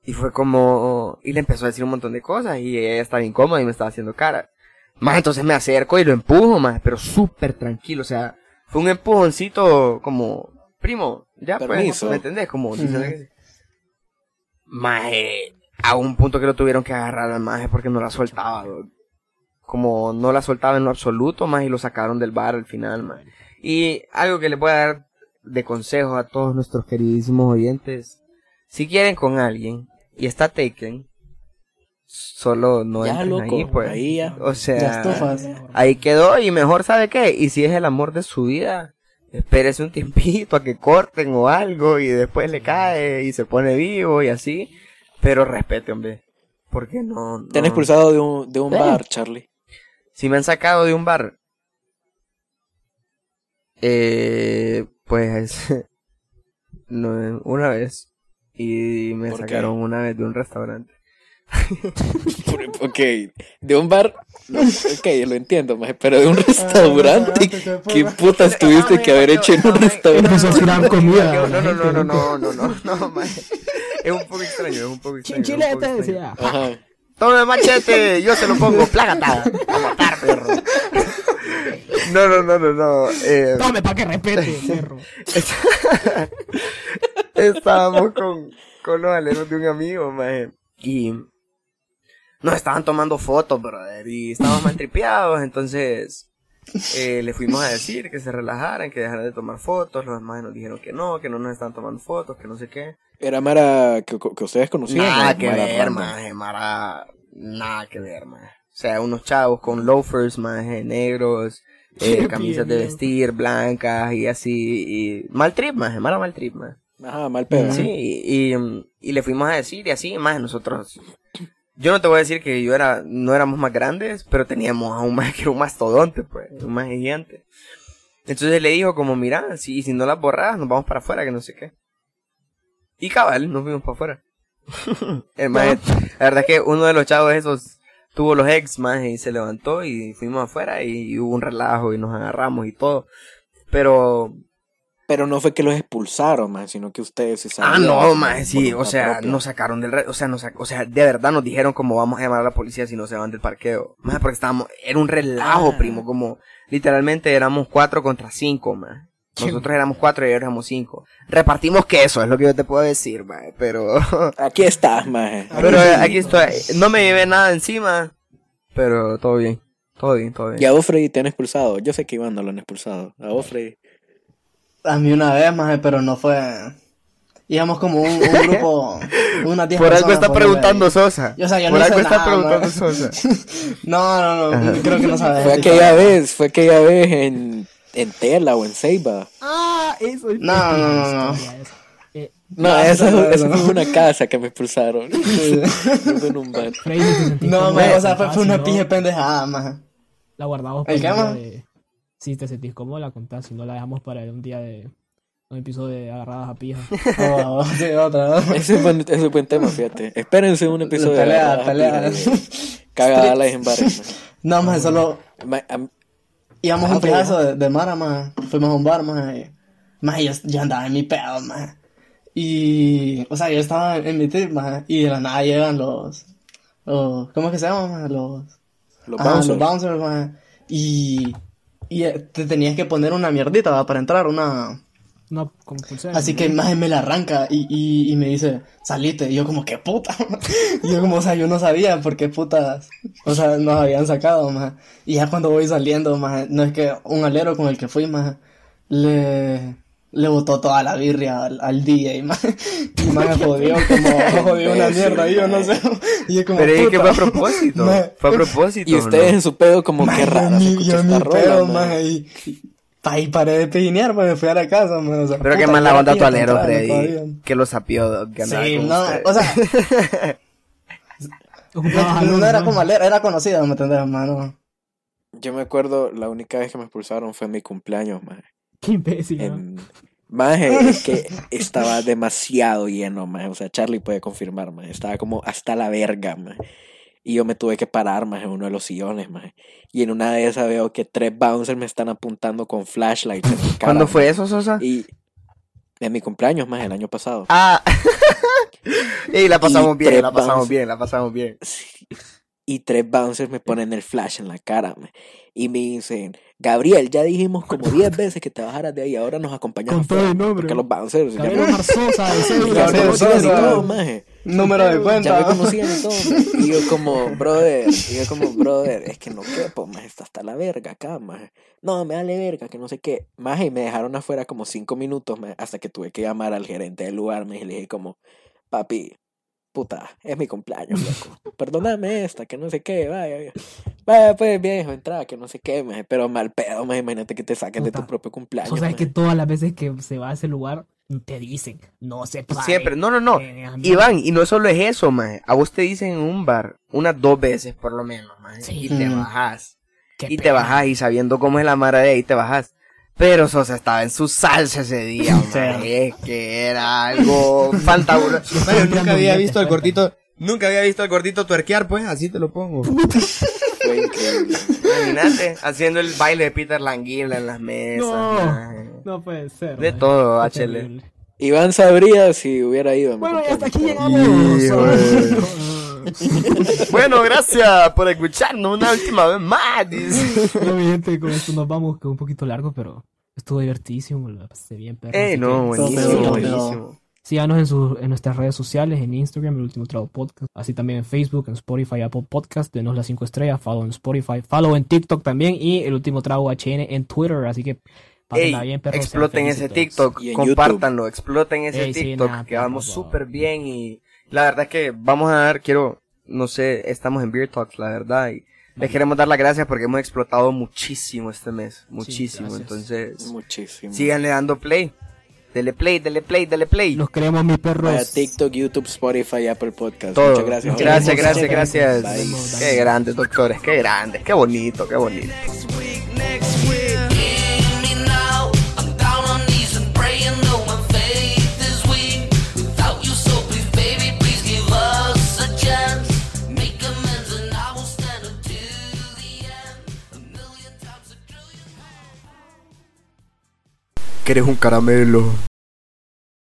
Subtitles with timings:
[0.08, 3.22] Y fue como, y le empezó a decir un montón de cosas y ella estaba
[3.22, 4.48] incómoda y me estaba haciendo cara.
[5.00, 8.34] Más entonces me acerco y lo empujo, más, pero súper tranquilo, o sea,
[8.68, 10.48] fue un empujoncito como,
[10.80, 12.06] primo, ya Permiso.
[12.06, 12.48] pues, ¿me entendés?
[12.48, 12.86] Como, Ujú.
[12.86, 13.28] que-
[14.64, 18.64] Maje, a un punto que lo tuvieron que agarrar al maje porque no la soltaba,
[19.66, 23.02] como no la soltaba en lo absoluto, más y lo sacaron del bar al final,
[23.02, 23.20] más.
[23.62, 25.06] Y algo que le voy a dar
[25.42, 28.22] de consejo a todos nuestros queridísimos oyentes,
[28.68, 29.86] si quieren con alguien
[30.18, 31.08] y está taken,
[32.06, 33.88] solo no Ya, loco, ahí, pues.
[33.90, 34.36] ahí ya.
[34.40, 38.22] O sea, Ya ahí quedó y mejor sabe qué, y si es el amor de
[38.22, 38.94] su vida,
[39.32, 43.76] espérese un tiempito a que corten o algo y después le cae y se pone
[43.76, 44.70] vivo y así,
[45.20, 46.24] pero respete, hombre,
[46.70, 47.46] porque no...
[47.50, 49.50] Te han expulsado de un, de un bar, Charlie.
[50.12, 51.38] Si me han sacado de un bar,
[53.80, 55.68] Eh, pues,
[56.88, 58.07] no, una vez.
[58.58, 59.46] Y me ¿Por qué?
[59.46, 60.92] sacaron una vez de un restaurante.
[62.80, 62.98] Ok,
[63.60, 64.14] de un bar,
[64.48, 67.48] no, ok, lo entiendo, maje, pero de un restaurante,
[67.88, 70.28] ¿qué putas tuviste que haber hecho en un restaurante?
[70.28, 71.32] Empezó a tirar comida.
[71.32, 73.40] No, no, no, no, no, no, no, no, no, maje.
[74.04, 75.42] Es un poco extraño, es un poco extraño.
[75.42, 76.34] Chinchilete, decía.
[76.38, 76.70] Ajá.
[77.18, 79.44] Tome machete, yo se lo pongo, plágata.
[79.68, 80.48] A matar, perro.
[82.12, 83.10] No, no, no, no, no.
[83.24, 84.98] Eh, Tome, pa' que respete, perro.
[87.38, 88.50] Estábamos con,
[88.84, 90.50] con los aleros de un amigo, maje.
[90.76, 91.12] Y
[92.40, 94.06] nos estaban tomando fotos, brother.
[94.06, 96.30] Y estábamos mal tripeados, entonces
[96.96, 100.04] eh, le fuimos a decir que se relajaran, que dejaran de tomar fotos.
[100.04, 102.68] Los demás nos dijeron que no, que no nos estaban tomando fotos, que no sé
[102.68, 102.96] qué.
[103.18, 105.06] Era Mara que, que ustedes conocían.
[105.06, 105.38] Nada ¿no?
[105.38, 107.06] que Mara ver, maje, Mara.
[107.32, 108.46] Nada que ver, maje.
[108.46, 111.62] O sea, unos chavos con loafers, maje, negros,
[112.00, 114.84] eh, camisas de vestir blancas y así.
[114.86, 116.76] Y mal trip, maje, Mara mal trip, maje.
[117.02, 117.72] Ajá, mal pedo.
[117.72, 121.00] Sí, y, y, y le fuimos a decir y así, más nosotros.
[121.76, 124.92] Yo no te voy a decir que yo era, no éramos más grandes, pero teníamos
[124.96, 127.44] a un más que era un mastodonte, pues, un más gigante.
[128.26, 131.30] Entonces le dijo como, mira, si, si no las borras, nos vamos para afuera, que
[131.30, 131.72] no sé qué.
[132.98, 134.22] Y cabal, nos fuimos para afuera.
[135.36, 135.78] El maje-
[136.18, 137.78] la verdad es que uno de los chavos esos
[138.12, 141.98] tuvo los ex más y se levantó y fuimos afuera y, hubo un relajo y
[141.98, 143.06] nos agarramos y todo.
[143.70, 144.34] Pero
[145.08, 148.74] Pero no fue que los expulsaron, man, sino que ustedes se Ah, no, más sí,
[148.74, 149.30] o sea, propia.
[149.30, 152.22] nos sacaron del, o sea, nos o sea, de verdad nos dijeron como vamos a
[152.24, 153.96] llamar a la policía si no se van del parqueo.
[154.00, 155.78] Más porque estábamos, era un relajo, Ah.
[155.78, 159.08] primo, como literalmente éramos cuatro contra cinco, más.
[159.40, 161.06] Nosotros éramos cuatro y ellos éramos cinco.
[161.28, 163.98] Repartimos queso, es lo que yo te puedo decir, más, pero,
[164.36, 165.48] Aquí estás, maje.
[165.58, 168.12] pero eh, aquí estoy, no me llevé nada encima,
[168.74, 169.60] pero todo bien,
[169.98, 170.62] todo bien, todo bien.
[170.62, 171.78] Y a vos, Freddy, te han expulsado.
[171.78, 173.14] Yo sé que Iván no lo han expulsado.
[173.18, 173.76] A vos, Freddy.
[174.84, 176.40] A mí una vez, más, pero no fue.
[177.50, 179.00] Íbamos como un, un grupo,
[179.46, 180.90] unas 10 Por algo está preguntando ahí.
[180.90, 181.34] Sosa.
[181.38, 182.70] Yo, o sea, yo Por no algo está nada, preguntando man.
[182.70, 183.10] Sosa.
[183.84, 185.44] No, no, no, creo que no sabes.
[185.44, 189.26] Fue aquella vez, fue aquella vez en, en Tela o en Ceiba.
[189.40, 190.38] Ah, eso es.
[190.40, 191.38] No, no, no, no.
[192.14, 193.56] Eh, No, No, eso, no, no, eso no.
[193.56, 195.08] fue una casa que me expulsaron.
[195.10, 196.70] En un bar.
[196.82, 199.74] Freddy, ¿te sentís No, man, o sea, fue, fue una no, pija pendejada, más.
[200.36, 201.34] La guardamos ¿El para man?
[201.34, 201.64] de...
[202.18, 203.46] Si te sentís cómodo, la contás.
[203.46, 204.90] Si no, la dejamos para un día de...
[205.50, 206.80] Un episodio de agarradas a pija.
[207.46, 208.38] Oh, sí, otra.
[208.54, 210.12] Ese es buen, ese es buen tema, fíjate.
[210.18, 212.12] Espérense un episodio Pelea, de pelea.
[212.94, 214.20] Cagadas en bares.
[214.42, 215.18] No, más, solo.
[215.46, 215.88] Ma- am-
[216.60, 218.32] íbamos Ah, un pedazo de, de Mara, más.
[218.50, 219.34] Fuimos a un bar, más.
[220.02, 221.76] Más, yo, yo andaba en mi pedo, más.
[222.34, 224.84] Y, o sea, yo estaba en mi trip, más.
[224.86, 226.26] Y de la nada llegan los.
[226.84, 228.10] los ¿Cómo es que se llaman, más?
[228.10, 228.44] Los.
[229.06, 229.46] Los bouncers.
[229.48, 230.30] los bouncers, más.
[230.68, 231.32] Y.
[231.88, 233.86] Y eh, te tenías que poner una mierdita, ¿va?
[233.86, 234.82] Para entrar, una.
[235.30, 236.16] No, pulsera.
[236.16, 239.30] Así que más me la arranca y, y, y me dice, salite.
[239.30, 240.16] Y yo como, ¿qué puta?
[240.82, 242.88] y yo como, o sea, yo no sabía por qué putas,
[243.24, 244.72] o sea, nos habían sacado, más.
[245.04, 248.06] Y ya cuando voy saliendo, más, no es que un alero con el que fui,
[248.06, 248.36] más,
[248.88, 249.76] le,
[250.10, 252.40] le botó toda la birria al, al DJ, más.
[252.96, 255.80] Y más me jodió como, jodió una mierda, y yo no sé.
[256.28, 257.84] Y yo como, Pero es que fue a propósito.
[257.84, 258.90] Ma- Fue a propósito.
[258.90, 259.34] Y ustedes ¿no?
[259.36, 260.58] en su pedo como Maje, que yo raro.
[260.60, 261.74] yo esta ni rola, pedo, man.
[261.74, 262.26] maje, y,
[263.04, 265.66] ahí paré de pijinear, pues me fui a la casa, man, o sea, Pero puta,
[265.72, 267.40] mala yo onda tu alero, Freddy.
[267.44, 269.22] Que lo sapió que andaba Sí, no, usted.
[269.24, 270.38] o sea,
[271.74, 272.64] no, algo, no era ¿no?
[272.66, 274.54] como alero, era conocido, ¿me entendés, hermano?
[275.32, 278.42] Yo me acuerdo, la única vez que me expulsaron fue en mi cumpleaños, maje.
[278.80, 279.44] Qué imbécil, ¿no?
[279.44, 279.76] En...
[280.30, 283.48] Maje, es que estaba demasiado lleno, maje.
[283.48, 284.90] O sea, Charlie puede confirmar, maje.
[284.90, 286.58] Estaba como hasta la verga, maje.
[287.24, 289.54] Y yo me tuve que parar, maje, en uno de los sillones, maje.
[289.90, 293.52] Y en una de esas veo que tres bouncers me están apuntando con flashlight en
[293.52, 294.30] mi cara, ¿Cuándo fue maje.
[294.30, 294.78] eso, Sosa?
[294.82, 295.06] Y
[296.00, 297.46] en mi cumpleaños, maje, el año pasado.
[297.48, 297.82] Ah.
[299.32, 301.58] y la pasamos Y bien, la pasamos bien, la pasamos bien.
[301.62, 302.06] Sí.
[302.70, 304.94] Y tres bouncers me ponen el flash en la cara.
[305.54, 309.38] Y me dicen, Gabriel, ya dijimos como diez veces que te bajaras de ahí, ahora
[309.38, 310.32] nos acompañas Con todo afuera".
[310.32, 310.62] el nombre.
[310.64, 314.26] Porque los bouncers ya Gabriel me, Omar Sosa, ya me Gabriel Sosa, todo, maje.
[314.44, 315.44] Número de Ya me cuenta.
[315.46, 316.46] conocían y todo, maje.
[316.58, 320.42] Y yo como, brother, y yo como, brother, es que no quepo, maje, está hasta
[320.42, 321.50] la verga acá, maje.
[321.80, 323.24] No, me vale verga, que no sé qué.
[323.38, 326.66] Maje, y me dejaron afuera como cinco minutos, maje, hasta que tuve que llamar al
[326.66, 328.18] gerente del lugar, le dije como,
[328.68, 329.14] papi,
[329.78, 331.52] puta, es mi cumpleaños, loco.
[331.56, 333.52] Perdóname esta, que no sé qué, vaya, vaya.
[334.04, 336.02] Vaya, pues, viejo, entra, que no sé qué, maje.
[336.02, 338.96] Pero mal pedo, maje, imagínate que te saquen de tu propio cumpleaños, O sea, es
[338.96, 340.86] que todas las veces que se va a ese lugar,
[341.24, 342.62] te dicen, no se pare.
[342.62, 343.38] Siempre, no, no, no.
[343.38, 345.42] Eh, Iván, y no solo es eso, maje.
[345.46, 348.62] A vos te dicen en un bar unas dos veces por lo menos, maje.
[348.62, 348.86] Sí.
[348.86, 349.78] Y te bajas.
[350.18, 352.74] qué Y te bajas y sabiendo cómo es la mara de ahí te bajas.
[353.18, 358.54] Pero Sosa estaba en su salsa ese día, maje, es que era algo fantabuloso.
[358.66, 362.38] Maje, nunca había visto al gordito, nunca había visto al gordito tuerquear, pues, así te
[362.38, 362.84] lo pongo.
[362.84, 364.56] Fue increíble.
[364.84, 368.06] Imagínate, haciendo el baile de Peter Languila en las mesas.
[368.08, 368.74] No.
[369.04, 369.76] No puede ser.
[369.78, 369.98] De man.
[370.00, 370.72] todo, Qué HL.
[370.72, 371.12] terrible.
[371.40, 373.16] Iván sabría si hubiera ido.
[373.18, 374.20] Bueno, y hasta aquí llegamos.
[376.90, 379.88] Bueno, gracias por escucharnos una última vez más.
[379.88, 380.50] dice.
[380.58, 383.04] Bueno, mi gente, con esto nos vamos, que es un poquito largo, pero
[383.38, 385.18] estuvo divertísimo, lo pasé bien, perro.
[385.18, 386.98] Eh, no, que buenísimo.
[387.22, 391.00] Síganos en, su- en nuestras redes sociales, en Instagram, El Último Trago Podcast, así también
[391.00, 394.84] en Facebook, en Spotify, Apple Podcast, denos las 5 estrellas, follow en Spotify, follow en
[394.84, 397.80] TikTok también y El Último Trago HN en Twitter, así que Ey,
[398.28, 398.94] pásenla bien, perros.
[398.94, 399.68] sean exploten ese.
[399.68, 404.62] TikTok, compártanlo, exploten ese Ey, sí, TikTok, nada, que vamos súper bien y la verdad
[404.62, 408.44] es que vamos a dar, quiero, no sé, estamos en Beer Talks, la verdad, y
[408.78, 412.60] les queremos dar las gracias porque hemos explotado muchísimo este mes, muchísimo, gracias.
[412.60, 413.92] entonces, Muchísimo.
[413.92, 414.92] síganle dando play,
[415.54, 416.94] dele play, dele play, dele play.
[416.94, 417.92] Los queremos, mis perros.
[417.92, 420.14] Vaya TikTok, YouTube, Spotify, Apple Podcast.
[420.14, 420.30] Todo.
[420.30, 420.76] Muchas gracias.
[420.78, 422.02] Gracias, gracias, gracias.
[422.02, 422.58] Bye.
[422.58, 425.34] Qué grandes, doctores, qué grandes, qué bonito, qué bonito.
[444.28, 445.47] Que eres un caramelo.